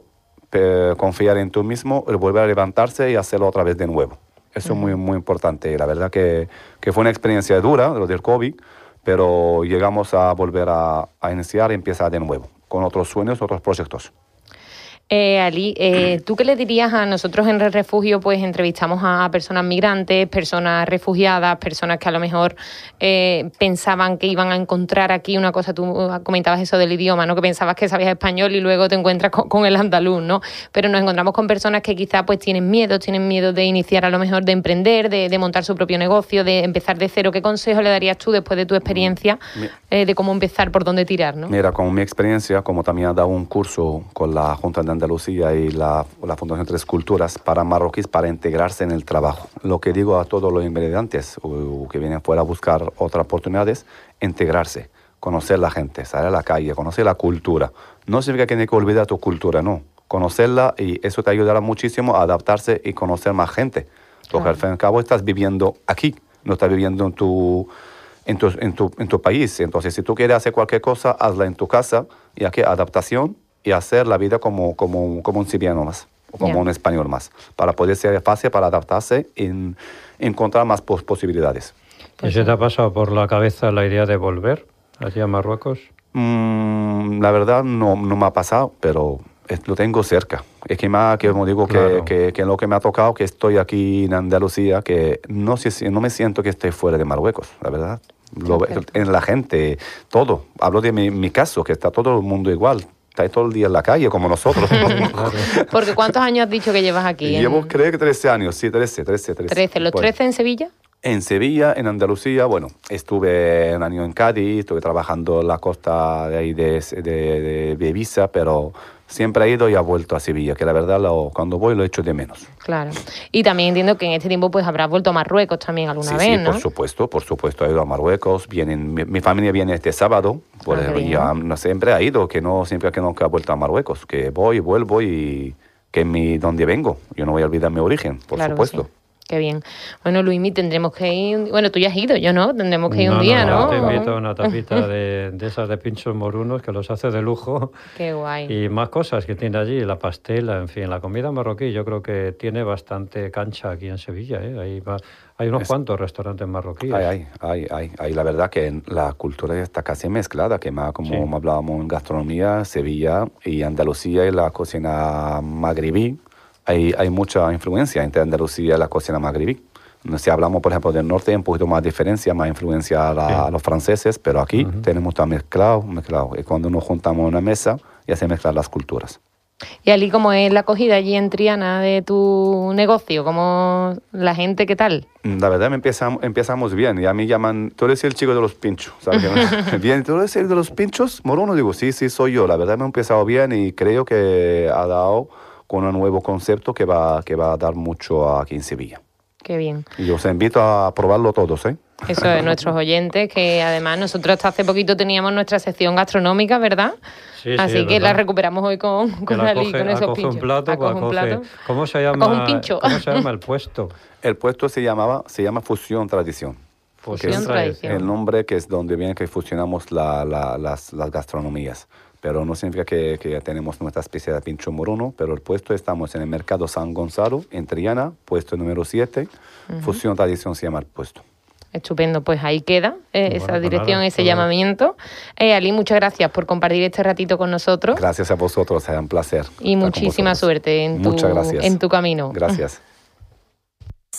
pe- 0.50 0.94
confiar 0.96 1.36
en 1.38 1.52
tú 1.52 1.62
mismo, 1.62 2.04
volver 2.04 2.44
a 2.44 2.48
levantarse 2.48 3.12
y 3.12 3.18
hacerlo 3.18 3.50
otra 3.50 3.64
vez 3.66 3.76
de 3.76 3.88
nuevo. 3.88 4.18
Eso 4.56 4.72
es 4.72 4.80
muy, 4.80 4.96
muy 4.96 5.18
importante. 5.18 5.78
La 5.78 5.86
verdad 5.86 6.10
que, 6.10 6.48
que 6.80 6.94
fue 6.94 7.02
una 7.02 7.10
experiencia 7.10 7.60
dura, 7.60 7.90
lo 7.90 8.08
del 8.08 8.22
COVID, 8.22 8.56
pero 9.04 9.66
llegamos 9.66 10.14
a 10.14 10.32
volver 10.32 10.70
a, 10.70 11.10
a 11.20 11.32
iniciar 11.34 11.72
y 11.72 11.76
empezar 11.76 12.10
de 12.10 12.22
nuevo, 12.22 12.48
con 12.70 12.86
otros 12.86 13.10
sueños, 13.10 13.42
otros 13.42 13.60
proyectos. 13.60 14.14
Eh, 15.14 15.42
Ali, 15.42 15.74
eh, 15.78 16.22
¿tú 16.26 16.38
qué 16.38 16.46
le 16.46 16.56
dirías 16.56 16.94
a 16.94 17.06
nosotros 17.06 17.46
en 17.46 17.60
Red 17.60 17.74
Refugio? 17.74 18.22
Pues 18.22 18.42
entrevistamos 18.42 19.02
a 19.04 19.28
personas 19.30 19.66
migrantes, 19.66 20.26
personas 20.30 20.88
refugiadas, 20.88 21.58
personas 21.58 21.98
que 21.98 22.08
a 22.08 22.14
lo 22.14 22.20
mejor 22.22 22.56
eh, 22.98 23.50
pensaban 23.60 24.18
que 24.18 24.28
iban 24.28 24.54
a 24.54 24.56
encontrar 24.56 25.12
aquí 25.12 25.38
una 25.38 25.52
cosa, 25.52 25.74
tú 25.74 26.10
comentabas 26.24 26.62
eso 26.62 26.78
del 26.78 26.94
idioma, 26.94 27.26
¿no? 27.26 27.36
Que 27.36 27.42
pensabas 27.42 27.76
que 27.76 27.90
sabías 27.90 28.10
español 28.10 28.56
y 28.56 28.62
luego 28.62 28.88
te 28.88 28.96
encuentras 28.96 29.34
con, 29.34 29.50
con 29.50 29.66
el 29.66 29.76
andaluz, 29.76 30.22
¿no? 30.24 30.40
Pero 30.72 30.88
nos 30.88 31.02
encontramos 31.02 31.34
con 31.34 31.46
personas 31.46 31.82
que 31.82 31.94
quizá 31.94 32.26
pues 32.26 32.40
tienen 32.40 32.70
miedo, 32.70 32.98
tienen 32.98 33.28
miedo 33.28 33.52
de 33.52 33.66
iniciar 33.66 34.06
a 34.06 34.10
lo 34.10 34.18
mejor 34.18 34.46
de 34.46 34.54
emprender, 34.54 35.10
de, 35.10 35.28
de 35.28 35.38
montar 35.38 35.66
su 35.66 35.76
propio 35.76 35.98
negocio, 35.98 36.46
de 36.46 36.60
empezar 36.64 36.98
de 36.98 37.10
cero. 37.10 37.34
¿Qué 37.34 37.42
consejo 37.42 37.82
le 37.82 37.90
darías 37.90 38.18
tú 38.18 38.32
después 38.32 38.56
de 38.56 38.66
tu 38.66 38.76
experiencia 38.76 39.38
Mi- 39.60 39.68
eh, 39.90 40.06
de 40.06 40.16
cómo 40.16 40.32
empezar, 40.32 40.72
por 40.72 40.86
dónde 40.86 41.04
tirar, 41.04 41.36
¿no? 41.36 41.50
Mira, 41.50 41.74
con 41.74 41.94
mi 41.94 42.02
experiencia, 42.02 42.62
como 42.62 42.82
también 42.82 43.10
he 43.10 43.14
dado 43.14 43.28
un 43.28 43.44
curso 43.44 44.06
con 44.14 44.34
la 44.34 44.56
Junta 44.56 44.82
de 44.82 45.01
Andalucía 45.02 45.56
y 45.56 45.72
la, 45.72 46.06
la 46.24 46.38
Fundación 46.38 46.68
Tres 46.68 46.86
Culturas 46.86 47.40
para 47.40 47.64
marroquíes 47.64 48.08
para 48.08 48.28
integrarse 48.28 48.84
en 48.84 48.92
el 48.92 49.04
trabajo. 49.04 49.50
Lo 49.64 49.80
que 49.80 49.94
digo 49.94 50.20
a 50.20 50.26
todos 50.26 50.54
los 50.54 50.64
inmigrantes 50.64 51.40
o, 51.42 51.50
o 51.50 51.88
que 51.90 51.98
vienen 51.98 52.22
fuera 52.22 52.42
a 52.42 52.44
buscar 52.44 52.94
otras 52.98 53.26
oportunidades, 53.26 53.88
integrarse, 54.22 54.92
conocer 55.20 55.58
la 55.58 55.72
gente, 55.72 56.06
salir 56.06 56.28
a 56.28 56.32
la 56.32 56.44
calle, 56.44 56.76
conocer 56.76 57.06
la 57.06 57.16
cultura. 57.16 57.72
No 58.06 58.22
significa 58.22 58.44
que 58.44 58.56
tienes 58.56 58.70
que 58.70 58.76
olvidar 58.76 59.08
tu 59.08 59.20
cultura, 59.20 59.64
no. 59.64 59.82
Conocerla 60.08 60.76
y 60.78 61.06
eso 61.06 61.24
te 61.24 61.32
ayudará 61.32 61.62
muchísimo 61.62 62.16
a 62.16 62.22
adaptarse 62.22 62.80
y 62.86 62.94
conocer 62.94 63.34
más 63.34 63.50
gente. 63.50 63.88
Porque 64.32 64.50
al 64.50 64.56
fin 64.56 64.70
y 64.70 64.72
al 64.74 64.78
cabo 64.78 65.00
estás 65.00 65.24
viviendo 65.24 65.78
aquí, 65.88 66.16
no 66.44 66.54
estás 66.54 66.70
viviendo 66.70 67.08
en 67.08 67.14
tu, 67.14 67.68
en 68.26 68.38
tu, 68.38 68.54
en 68.60 68.74
tu, 68.74 68.92
en 69.00 69.08
tu 69.08 69.20
país. 69.20 69.60
Entonces, 69.62 69.96
si 69.96 70.04
tú 70.04 70.14
quieres 70.14 70.38
hacer 70.38 70.54
cualquier 70.54 70.82
cosa, 70.82 71.12
hazla 71.12 71.48
en 71.48 71.56
tu 71.56 71.68
casa 71.68 72.06
y 72.36 72.46
aquí 72.46 72.62
adaptación 72.62 73.36
y 73.64 73.72
hacer 73.72 74.08
la 74.08 74.18
vida 74.18 74.40
como, 74.40 74.76
como, 74.76 75.22
como 75.24 75.40
un 75.40 75.48
siriano 75.48 75.84
más, 75.84 76.08
o 76.32 76.38
como 76.38 76.54
Ya. 76.56 76.60
un 76.62 76.70
español 76.70 77.08
más, 77.08 77.32
para 77.56 77.74
poder 77.74 77.96
ser 77.96 78.20
fácil 78.22 78.50
para 78.52 78.68
adaptarse 78.68 79.28
y 79.36 79.50
encontrar 80.20 80.66
más 80.66 80.82
pos- 80.82 81.04
posibilidades. 81.04 81.74
¿Y 82.24 82.32
se 82.32 82.44
te 82.44 82.52
ha 82.52 82.58
pasado 82.58 82.94
por 82.94 83.12
la 83.12 83.28
cabeza 83.28 83.72
la 83.72 83.86
idea 83.86 84.06
de 84.06 84.16
volver 84.18 84.68
allí 85.00 85.20
a 85.22 85.28
Marruecos? 85.28 85.80
Mm, 86.14 87.22
la 87.22 87.32
verdad 87.32 87.64
no, 87.64 87.96
no 87.96 88.16
me 88.16 88.26
ha 88.26 88.34
pasado, 88.34 88.74
pero 88.80 89.20
lo 89.66 89.76
tengo 89.76 90.04
cerca. 90.04 90.44
Es 90.66 90.78
que 90.78 90.88
más, 90.90 91.18
que 91.18 91.30
como 91.30 91.46
digo, 91.46 91.68
que, 91.68 91.74
Claro. 91.74 92.06
que, 92.06 92.32
que 92.34 92.46
lo 92.46 92.58
que 92.58 92.68
me 92.68 92.76
ha 92.76 92.80
tocado, 92.80 93.14
que 93.14 93.24
estoy 93.24 93.58
aquí 93.58 94.06
en 94.06 94.14
Andalucía, 94.14 94.82
que 94.82 95.20
no, 95.28 95.56
no 95.90 96.02
me 96.02 96.10
siento 96.10 96.42
que 96.44 96.50
esté 96.50 96.72
fuera 96.72 96.98
de 96.98 97.06
Marruecos, 97.06 97.48
la 97.62 97.70
verdad. 97.70 98.02
Lo 98.34 98.60
en 98.94 99.12
la 99.12 99.20
gente, 99.22 99.78
todo. 100.10 100.46
Hablo 100.62 100.80
de 100.80 100.94
mi, 100.94 101.12
mi 101.12 101.32
caso, 101.32 101.66
que 101.66 101.74
está 101.74 101.92
todo 101.92 102.16
el 102.18 102.24
mundo 102.24 102.50
igual. 102.50 102.86
Está 103.12 103.24
ahí 103.24 103.30
todo 103.30 103.46
el 103.48 103.52
día 103.52 103.66
en 103.68 103.74
la 103.74 103.84
calle, 103.84 104.08
como 104.08 104.30
nosotros. 104.30 104.70
Porque 105.72 105.94
¿cuántos 105.94 106.22
años 106.22 106.46
has 106.46 106.50
dicho 106.50 106.72
que 106.72 106.82
llevas 106.82 107.04
aquí? 107.06 107.36
En- 107.36 107.42
Llevo, 107.42 107.68
creo 107.68 107.92
que 107.92 107.98
13 107.98 108.30
años, 108.30 108.56
sí, 108.56 108.72
13, 108.72 109.04
13, 109.04 109.36
13. 109.36 109.54
13. 109.54 109.80
¿Los 109.82 109.92
Pues, 109.92 110.02
13 110.04 110.24
en 110.24 110.34
Sevilla? 110.34 110.70
En 111.04 111.22
Sevilla, 111.24 111.74
en 111.76 111.88
Andalucía, 111.88 112.46
bueno, 112.46 112.68
estuve 112.90 113.76
un 113.76 113.82
año 113.84 114.06
en 114.06 114.14
Cádiz, 114.14 114.60
estuve 114.60 114.82
trabajando 114.82 115.42
en 115.42 115.48
la 115.48 115.58
costa 115.58 116.30
de 116.30 116.38
ahí 116.38 116.54
de, 116.54 116.80
de, 117.02 117.76
de 117.76 117.88
Ibiza, 117.90 118.28
pero 118.32 118.72
siempre 119.08 119.46
he 119.46 119.50
ido 119.50 119.68
y 119.68 119.74
he 119.74 119.80
vuelto 119.80 120.16
a 120.16 120.20
Sevilla, 120.20 120.54
que 120.54 120.64
la 120.64 120.74
verdad 120.74 121.00
lo- 121.02 121.32
cuando 121.34 121.58
voy 121.58 121.76
lo 121.76 121.84
echo 121.84 122.04
de 122.04 122.14
menos. 122.14 122.48
Claro. 122.60 122.92
Y 123.32 123.42
también 123.44 123.70
entiendo 123.70 123.98
que 123.98 124.06
en 124.06 124.12
este 124.14 124.28
tiempo 124.28 124.52
pues 124.52 124.66
habrás 124.66 124.90
vuelto 124.90 125.10
a 125.10 125.14
Marruecos 125.14 125.58
también 125.60 125.90
alguna 125.90 126.12
sí, 126.12 126.16
vez, 126.18 126.38
sí, 126.38 126.44
¿no? 126.44 126.52
por 126.52 126.62
supuesto, 126.62 127.10
por 127.10 127.24
supuesto, 127.24 127.66
he 127.66 127.72
ido 127.72 127.82
a 127.82 127.86
Marruecos, 127.86 128.48
vienen, 128.48 128.94
mi, 128.94 129.04
mi 129.04 129.22
familia 129.22 129.52
viene 129.52 129.74
este 129.74 129.92
sábado, 129.92 130.42
por, 130.64 130.78
Ah, 130.80 130.98
ya 131.00 131.34
no 131.34 131.58
siempre 131.58 131.94
ha 131.94 132.02
ido, 132.02 132.28
que 132.28 132.42
no 132.42 132.64
siempre 132.66 132.92
que 132.92 133.02
nunca 133.02 133.26
he 133.26 133.28
vuelto 133.28 133.52
a 133.52 133.56
Marruecos, 133.56 134.06
que 134.06 134.30
voy, 134.30 134.60
vuelvo 134.60 135.02
y 135.02 135.56
que 135.90 136.02
es 136.02 136.06
mi, 136.06 136.38
donde 136.38 136.66
vengo, 136.66 137.00
yo 137.16 137.26
no 137.26 137.32
voy 137.34 137.42
a 137.42 137.46
olvidar 137.48 137.72
mi 137.72 137.80
origen, 137.80 138.20
por 138.20 138.38
Claro 138.38 138.54
supuesto. 138.54 138.88
Qué 139.32 139.40
bien. 139.40 139.64
Bueno, 140.04 140.22
Luismi, 140.24 140.52
tendremos 140.52 140.92
que 140.94 141.14
ir. 141.14 141.38
un- 141.38 141.50
Bueno, 141.52 141.72
tú 141.72 141.80
ya 141.80 141.88
has 141.88 141.96
ido, 141.96 142.18
yo 142.18 142.34
no. 142.34 142.54
Tendremos 142.54 142.94
que 142.94 143.04
ir 143.04 143.10
un 143.12 143.18
No, 143.18 143.24
día, 143.24 143.46
no, 143.46 143.62
¿no? 143.62 143.70
Te 143.70 143.78
invito 143.78 144.12
a 144.12 144.18
una 144.18 144.36
tapita 144.36 144.76
de, 144.90 145.32
de 145.32 145.48
esas 145.48 145.70
de 145.70 145.78
pinchos 145.78 146.14
morunos 146.14 146.62
que 146.62 146.74
los 146.74 146.92
hace 146.92 147.12
de 147.12 147.22
lujo 147.22 147.72
Qué 147.96 148.12
guay. 148.12 148.52
y 148.66 148.68
más 148.68 148.90
cosas 148.90 149.26
que 149.26 149.36
tiene 149.36 149.58
allí, 149.58 149.80
la 149.86 149.98
pastela, 149.98 150.58
en 150.58 150.68
fin, 150.68 150.90
la 150.90 151.00
comida 151.00 151.32
marroquí 151.32 151.72
yo 151.72 151.86
creo 151.86 152.02
que 152.02 152.34
tiene 152.34 152.62
bastante 152.64 153.32
cancha 153.32 153.72
aquí 153.72 153.88
en 153.88 153.98
Sevilla. 153.98 154.40
¿eh? 154.44 154.60
Hay, 154.60 154.80
va- 154.82 154.98
hay 155.38 155.48
unos 155.48 155.62
Es- 155.62 155.68
cuantos 155.70 155.98
restaurantes 155.98 156.46
marroquíes. 156.46 156.94
Hay, 156.94 157.26
hay, 157.40 157.68
hay, 157.72 157.92
hay. 157.98 158.14
La 158.14 158.24
verdad 158.24 158.50
que 158.50 158.82
la 158.88 159.14
cultura 159.14 159.58
está 159.62 159.82
casi 159.82 160.10
mezclada, 160.10 160.60
que 160.60 160.72
más 160.72 160.92
como 160.92 161.10
Sí. 161.10 161.34
hablábamos 161.34 161.80
en 161.80 161.88
gastronomía, 161.88 162.66
Sevilla 162.66 163.26
y 163.46 163.62
Andalucía 163.64 164.26
y 164.28 164.32
la 164.32 164.52
cocina 164.52 165.40
magrebí, 165.42 166.20
hay, 166.66 166.94
hay 166.98 167.10
mucha 167.10 167.52
influencia 167.54 168.04
entre 168.04 168.22
Andalucía 168.22 168.76
y 168.76 168.78
la 168.78 168.88
cocina 168.88 169.20
magrebí. 169.20 169.62
Si 170.18 170.30
hablamos, 170.32 170.62
por 170.64 170.72
ejemplo, 170.72 170.92
del 170.92 171.08
norte, 171.08 171.30
hay 171.32 171.38
un 171.38 171.44
poquito 171.44 171.68
más 171.68 171.84
diferencia, 171.84 172.34
más 172.34 172.48
influencia 172.48 173.10
a, 173.10 173.14
la- 173.14 173.28
Sí. 173.28 173.34
a 173.36 173.52
los 173.52 173.62
franceses, 173.62 174.18
pero 174.18 174.42
aquí 174.42 174.66
tenemos 174.82 175.14
todo 175.14 175.28
mezclado, 175.28 175.84
mezclado. 175.84 176.32
Y 176.38 176.44
cuando 176.44 176.70
nos 176.72 176.84
juntamos 176.84 177.20
en 177.22 177.28
una 177.28 177.42
mesa, 177.42 177.78
ya 178.08 178.16
se 178.16 178.28
mezclan 178.28 178.56
las 178.56 178.68
culturas. 178.68 179.20
Y 179.84 179.92
Ali, 179.92 180.10
¿cómo 180.10 180.34
es 180.34 180.52
la 180.52 180.62
acogida 180.62 180.96
allí 180.96 181.14
en 181.16 181.30
Triana 181.30 181.82
de 181.82 182.02
tu 182.02 182.72
negocio? 182.74 183.24
¿Cómo 183.24 183.94
la 184.12 184.34
gente, 184.34 184.66
qué 184.66 184.76
tal? 184.76 185.08
La 185.22 185.50
verdad 185.50 185.70
me 185.70 185.76
empezamos, 185.76 186.24
empezamos 186.24 186.74
bien 186.74 186.98
y 187.00 187.06
a 187.06 187.14
mí 187.14 187.28
llaman, 187.28 187.72
tú 187.76 187.86
eres 187.86 188.04
el 188.04 188.16
chico 188.16 188.34
de 188.34 188.42
los 188.42 188.56
pinchos, 188.56 188.96
¿sabes? 189.02 189.22
bien, 189.80 190.04
tú 190.04 190.16
eres 190.18 190.36
el 190.36 190.50
de 190.50 190.56
los 190.56 190.72
pinchos, 190.72 191.22
Morono, 191.24 191.54
digo, 191.54 191.74
sí, 191.74 191.92
sí, 191.92 192.10
soy 192.10 192.32
yo. 192.32 192.48
La 192.48 192.56
verdad 192.58 192.76
me 192.80 192.86
ha 192.86 192.88
empezado 192.88 193.24
bien 193.24 193.52
y 193.52 193.72
creo 193.74 194.04
que 194.04 194.68
ha 194.74 194.88
dado 194.88 195.30
con 195.72 195.86
un 195.86 195.94
nuevo 195.98 196.20
concepto 196.20 196.74
que 196.74 196.84
va, 196.84 197.24
que 197.24 197.34
va 197.34 197.54
a 197.54 197.58
dar 197.58 197.76
mucho 197.76 198.38
aquí 198.38 198.56
en 198.56 198.62
Sevilla. 198.64 199.00
Qué 199.42 199.56
bien. 199.56 199.86
Y 199.98 200.10
os 200.12 200.26
invito 200.26 200.62
a 200.62 200.94
probarlo 200.94 201.32
todos, 201.32 201.66
¿eh? 201.66 201.78
Eso 202.10 202.28
de 202.28 202.42
nuestros 202.42 202.76
oyentes, 202.76 203.30
que 203.34 203.62
además 203.64 203.98
nosotros 203.98 204.34
hasta 204.34 204.50
hace 204.50 204.66
poquito 204.66 204.98
teníamos 204.98 205.32
nuestra 205.32 205.60
sección 205.60 205.96
gastronómica, 205.96 206.58
¿verdad? 206.58 206.96
Sí, 207.42 207.52
sí, 207.54 207.56
Así 207.58 207.78
es 207.78 207.88
que 207.88 208.00
la 208.02 208.12
recuperamos 208.12 208.66
hoy 208.66 208.78
con, 208.78 209.12
con 209.24 209.38
la 209.38 209.52
Ali, 209.52 209.62
coge- 209.72 209.78
con 209.80 209.90
esos 209.90 210.12
pinchos. 210.14 210.36
un 210.36 210.42
plato, 210.42 210.72
Acoge 210.74 210.94
un 210.94 211.10
plato. 211.10 211.42
¿Cómo 211.66 211.88
se 211.88 212.02
llama? 212.04 212.28
Un 212.28 212.44
pincho. 212.46 212.80
¿Cómo 212.82 213.00
se 213.00 213.12
llama 213.14 213.30
el 213.30 213.40
puesto? 213.40 213.88
El 214.22 214.36
puesto 214.36 214.68
se 214.68 214.84
llamaba, 214.84 215.24
se 215.28 215.42
llama 215.42 215.62
Fusión 215.62 216.08
Tradición. 216.10 216.58
Fusión 217.02 217.32
que 217.34 217.38
es 217.40 217.46
Tradición. 217.46 217.92
El 217.94 218.06
nombre 218.06 218.46
que 218.46 218.56
es 218.56 218.68
donde 218.68 218.96
viene 218.96 219.16
que 219.16 219.28
fusionamos 219.28 219.92
la- 219.92 220.24
la- 220.26 220.58
las, 220.58 220.94
las 220.94 221.12
gastronomías. 221.12 221.88
Pero 222.22 222.46
no 222.46 222.54
significa 222.54 222.86
que, 222.86 223.18
que 223.20 223.32
ya 223.32 223.42
tenemos 223.42 223.82
nuestra 223.82 224.00
especie 224.02 224.32
de 224.32 224.40
pincho 224.42 224.72
moruno, 224.72 225.12
pero 225.18 225.34
el 225.34 225.42
puesto 225.42 225.74
estamos 225.74 226.14
en 226.14 226.22
el 226.22 226.28
mercado 226.28 226.68
San 226.68 226.94
Gonzalo, 226.94 227.44
en 227.50 227.66
Triana, 227.66 228.12
puesto 228.26 228.56
número 228.56 228.86
7. 228.86 229.28
Fusión 229.82 230.16
Tradición 230.16 230.54
se 230.56 230.68
llama 230.68 230.78
el 230.80 230.86
puesto. 230.86 231.24
Estupendo, 231.74 232.22
pues 232.22 232.44
ahí 232.44 232.62
queda 232.62 232.98
eh, 233.14 233.22
Bueno, 233.30 233.36
esa 233.38 233.48
pues 233.48 233.62
dirección, 233.62 233.92
nada, 234.00 234.06
ese 234.08 234.24
llamamiento. 234.26 234.98
Eh, 235.38 235.54
Ali, 235.56 235.72
muchas 235.72 235.96
gracias 235.96 236.30
por 236.30 236.46
compartir 236.46 236.84
este 236.84 237.02
ratito 237.02 237.38
con 237.38 237.50
nosotros 237.50 237.96
Gracias 237.98 238.30
a 238.30 238.36
vosotros, 238.36 238.88
es 238.88 238.98
un 239.00 239.08
placer. 239.08 239.46
y 239.62 239.76
muchísima 239.78 240.36
suerte 240.36 240.84
en 240.84 241.02
tu, 241.02 241.16
en 241.62 241.80
tu 241.80 241.88
camino. 241.90 242.32
Gracias. 242.34 242.82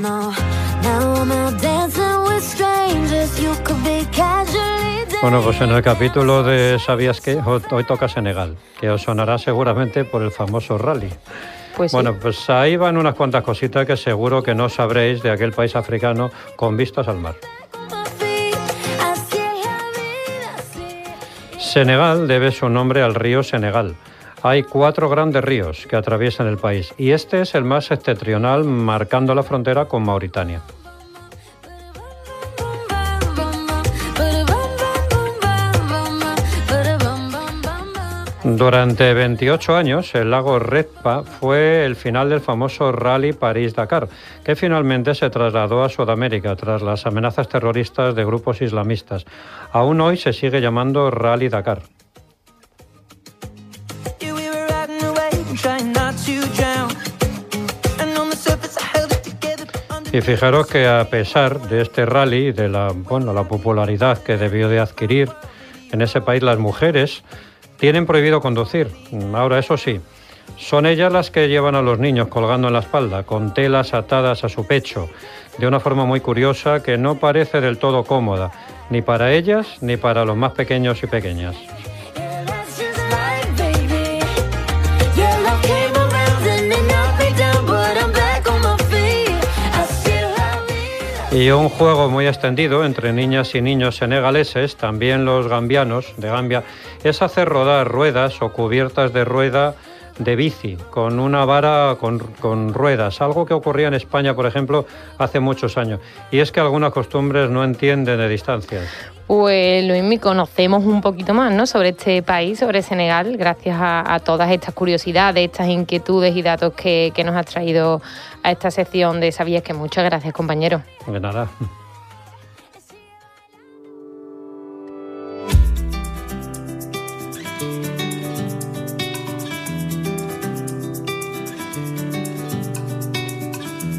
No, 0.00 0.30
now 0.82 1.14
I'm 1.22 1.32
out 1.32 1.60
dancing 1.60 2.22
with 2.24 2.42
strangers. 2.42 3.40
You 3.40 3.52
could 3.64 3.82
be 3.84 4.04
casually 4.12 5.04
Bueno, 5.20 5.40
pues 5.42 5.60
en 5.60 5.70
el 5.70 5.82
capítulo 5.82 6.42
de 6.44 6.78
¿Sabías 6.78 7.20
que? 7.20 7.34
Ho- 7.44 7.60
Hoy 7.72 7.84
toca 7.84 8.08
Senegal, 8.08 8.56
que 8.80 8.88
os 8.90 9.02
sonará 9.02 9.38
seguramente 9.38 10.04
por 10.04 10.22
el 10.22 10.30
famoso 10.30 10.78
rally. 10.78 11.10
Pues 11.76 11.90
sí. 11.90 11.96
Bueno, 11.96 12.14
pues 12.20 12.48
ahí 12.50 12.76
van 12.76 12.96
unas 12.96 13.14
cuantas 13.14 13.42
cositas 13.42 13.84
que 13.86 13.96
seguro 13.96 14.42
que 14.42 14.54
no 14.54 14.68
sabréis 14.68 15.22
de 15.22 15.30
aquel 15.32 15.52
país 15.52 15.74
africano 15.74 16.30
con 16.56 16.76
vistas 16.76 17.08
al 17.08 17.16
mar. 17.18 17.34
Senegal 21.58 22.26
debe 22.28 22.50
su 22.52 22.68
nombre 22.68 23.02
al 23.02 23.14
río 23.14 23.42
Senegal. 23.42 23.96
Hay 24.42 24.62
cuatro 24.62 25.08
grandes 25.08 25.42
ríos 25.42 25.86
que 25.88 25.96
atraviesan 25.96 26.46
el 26.46 26.58
país 26.58 26.94
y 26.96 27.10
este 27.10 27.40
es 27.40 27.54
el 27.54 27.64
más 27.64 27.86
septentrional 27.86 28.64
marcando 28.64 29.34
la 29.34 29.42
frontera 29.42 29.86
con 29.86 30.04
Mauritania. 30.04 30.62
Durante 38.44 39.12
28 39.12 39.76
años, 39.76 40.14
el 40.14 40.30
lago 40.30 40.58
Redpa 40.58 41.22
fue 41.22 41.84
el 41.84 41.96
final 41.96 42.30
del 42.30 42.40
famoso 42.40 42.92
Rally 42.92 43.34
París-Dakar, 43.34 44.08
que 44.42 44.56
finalmente 44.56 45.14
se 45.14 45.28
trasladó 45.28 45.84
a 45.84 45.90
Sudamérica 45.90 46.56
tras 46.56 46.80
las 46.80 47.04
amenazas 47.04 47.48
terroristas 47.48 48.14
de 48.14 48.24
grupos 48.24 48.62
islamistas. 48.62 49.26
Aún 49.72 50.00
hoy 50.00 50.16
se 50.16 50.32
sigue 50.32 50.62
llamando 50.62 51.10
Rally 51.10 51.50
Dakar. 51.50 51.82
Y 60.10 60.22
fijaros 60.22 60.66
que 60.66 60.88
a 60.88 61.04
pesar 61.10 61.60
de 61.68 61.82
este 61.82 62.06
rally 62.06 62.52
de 62.52 62.68
la, 62.68 62.92
bueno, 62.94 63.34
la 63.34 63.44
popularidad 63.44 64.22
que 64.22 64.38
debió 64.38 64.68
de 64.68 64.80
adquirir 64.80 65.28
en 65.92 66.00
ese 66.00 66.20
país 66.22 66.42
las 66.42 66.58
mujeres, 66.58 67.22
tienen 67.78 68.06
prohibido 68.06 68.40
conducir. 68.40 68.88
Ahora, 69.34 69.58
eso 69.58 69.76
sí, 69.76 70.00
son 70.56 70.86
ellas 70.86 71.12
las 71.12 71.30
que 71.30 71.48
llevan 71.48 71.74
a 71.74 71.82
los 71.82 71.98
niños 71.98 72.28
colgando 72.28 72.68
en 72.68 72.74
la 72.74 72.80
espalda, 72.80 73.24
con 73.24 73.52
telas 73.52 73.94
atadas 73.94 74.44
a 74.44 74.48
su 74.48 74.66
pecho, 74.66 75.08
de 75.58 75.66
una 75.66 75.80
forma 75.80 76.04
muy 76.04 76.20
curiosa 76.20 76.82
que 76.82 76.96
no 76.96 77.16
parece 77.16 77.60
del 77.60 77.78
todo 77.78 78.04
cómoda, 78.04 78.50
ni 78.90 79.02
para 79.02 79.32
ellas 79.32 79.78
ni 79.82 79.96
para 79.96 80.24
los 80.24 80.36
más 80.36 80.52
pequeños 80.52 81.02
y 81.02 81.06
pequeñas. 81.06 81.56
Y 91.30 91.50
un 91.50 91.68
juego 91.68 92.08
muy 92.08 92.26
extendido 92.26 92.86
entre 92.86 93.12
niñas 93.12 93.54
y 93.54 93.60
niños 93.60 93.96
senegaleses, 93.96 94.76
también 94.76 95.26
los 95.26 95.46
gambianos 95.46 96.14
de 96.16 96.28
Gambia, 96.28 96.64
es 97.04 97.20
hacer 97.20 97.50
rodar 97.50 97.86
ruedas 97.86 98.40
o 98.40 98.50
cubiertas 98.50 99.12
de 99.12 99.26
rueda 99.26 99.74
de 100.18 100.36
bici 100.36 100.76
con 100.90 101.20
una 101.20 101.44
vara 101.44 101.96
con, 102.00 102.18
con 102.18 102.74
ruedas, 102.74 103.20
algo 103.20 103.46
que 103.46 103.54
ocurría 103.54 103.88
en 103.88 103.94
España, 103.94 104.34
por 104.34 104.46
ejemplo, 104.46 104.86
hace 105.18 105.40
muchos 105.40 105.76
años. 105.78 106.00
Y 106.30 106.40
es 106.40 106.52
que 106.52 106.60
algunas 106.60 106.92
costumbres 106.92 107.50
no 107.50 107.64
entienden 107.64 108.18
de 108.18 108.28
distancias. 108.28 108.84
Pues 109.26 109.84
Luismi, 109.84 110.18
conocemos 110.18 110.84
un 110.84 111.02
poquito 111.02 111.34
más 111.34 111.52
¿no? 111.52 111.66
sobre 111.66 111.90
este 111.90 112.22
país, 112.22 112.58
sobre 112.58 112.80
Senegal, 112.82 113.36
gracias 113.36 113.76
a, 113.78 114.14
a 114.14 114.20
todas 114.20 114.50
estas 114.50 114.74
curiosidades, 114.74 115.44
estas 115.44 115.68
inquietudes 115.68 116.34
y 116.34 116.40
datos 116.40 116.72
que, 116.72 117.12
que 117.14 117.24
nos 117.24 117.36
has 117.36 117.46
traído 117.46 118.00
a 118.42 118.50
esta 118.50 118.70
sección 118.70 119.20
de 119.20 119.30
Sabías 119.32 119.62
que. 119.62 119.74
Muchas 119.74 120.04
gracias, 120.04 120.32
compañero. 120.32 120.82
De 121.06 121.20
nada. 121.20 121.48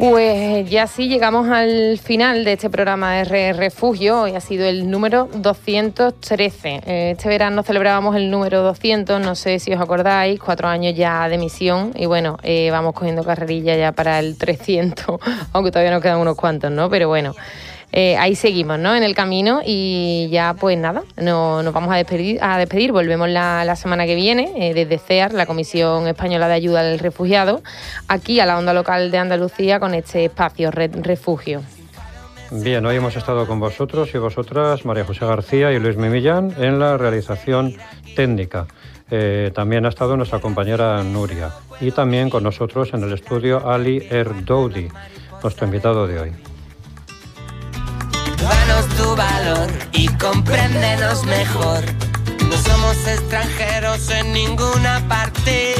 Pues 0.00 0.70
ya 0.70 0.86
sí 0.86 1.08
llegamos 1.08 1.46
al 1.50 1.98
final 2.02 2.42
de 2.42 2.54
este 2.54 2.70
programa 2.70 3.16
de 3.16 3.24
Re- 3.24 3.52
Refugio. 3.52 4.22
Hoy 4.22 4.34
ha 4.34 4.40
sido 4.40 4.64
el 4.66 4.90
número 4.90 5.28
213. 5.34 6.80
Eh, 6.86 7.10
Este 7.12 7.28
verano 7.28 7.62
celebrábamos 7.62 8.16
el 8.16 8.30
número 8.30 8.62
200, 8.62 9.20
no 9.20 9.34
sé 9.34 9.58
si 9.58 9.74
os 9.74 9.80
acordáis, 9.80 10.40
cuatro 10.40 10.68
años 10.68 10.94
ya 10.96 11.28
de 11.28 11.36
misión. 11.36 11.92
Y 11.94 12.06
bueno, 12.06 12.38
eh, 12.42 12.70
vamos 12.70 12.94
cogiendo 12.94 13.22
carrerilla 13.24 13.76
ya 13.76 13.92
para 13.92 14.18
el 14.20 14.38
300, 14.38 15.20
aunque 15.52 15.70
todavía 15.70 15.92
nos 15.92 16.02
quedan 16.02 16.16
unos 16.18 16.34
cuantos, 16.34 16.70
¿no? 16.72 16.88
Pero 16.88 17.08
bueno. 17.08 17.34
Eh, 17.92 18.16
ahí 18.16 18.36
seguimos, 18.36 18.78
¿no? 18.78 18.94
En 18.94 19.02
el 19.02 19.14
camino 19.14 19.62
y 19.64 20.28
ya 20.30 20.54
pues 20.58 20.78
nada, 20.78 21.02
no, 21.16 21.62
nos 21.62 21.74
vamos 21.74 21.92
a 21.92 21.96
despedir, 21.96 22.38
a 22.40 22.58
despedir. 22.58 22.92
volvemos 22.92 23.28
la, 23.28 23.74
semana 23.76 24.06
que 24.06 24.14
viene 24.14 24.52
eh, 24.56 24.74
desde 24.74 24.98
CEAR, 24.98 25.32
la 25.32 25.46
Comisión 25.46 26.06
Española 26.06 26.46
de 26.48 26.54
Ayuda 26.54 26.80
al 26.80 26.98
Refugiado, 26.98 27.62
aquí 28.08 28.38
a 28.40 28.46
la 28.46 28.58
onda 28.58 28.72
local 28.72 29.10
de 29.10 29.18
Andalucía 29.18 29.80
con 29.80 29.94
este 29.94 30.26
espacio 30.26 30.70
Red 30.70 30.96
Refugio. 31.02 31.62
Bien, 32.52 32.84
hoy 32.84 32.96
hemos 32.96 33.16
estado 33.16 33.46
con 33.46 33.60
vosotros 33.60 34.10
y 34.14 34.18
vosotras, 34.18 34.84
María 34.84 35.04
José 35.04 35.24
García 35.24 35.72
y 35.72 35.78
Luis 35.78 35.96
Mimillán, 35.96 36.54
en 36.58 36.80
la 36.80 36.96
realización 36.96 37.76
técnica. 38.16 38.66
Eh, 39.10 39.50
también 39.54 39.86
ha 39.86 39.88
estado 39.88 40.16
nuestra 40.16 40.40
compañera 40.40 41.02
Nuria 41.02 41.50
y 41.80 41.90
también 41.90 42.30
con 42.30 42.44
nosotros 42.44 42.92
en 42.92 43.02
el 43.02 43.12
estudio 43.12 43.68
Ali 43.68 44.06
Erdoudi, 44.10 44.88
nuestro 45.42 45.66
invitado 45.66 46.06
de 46.06 46.20
hoy. 46.20 46.49
Y 49.92 50.08
compréndenos 50.18 51.24
mejor. 51.24 51.80
No 52.48 52.56
somos 52.56 52.96
extranjeros 53.06 54.10
en 54.10 54.32
ninguna 54.32 55.02
parte, 55.08 55.74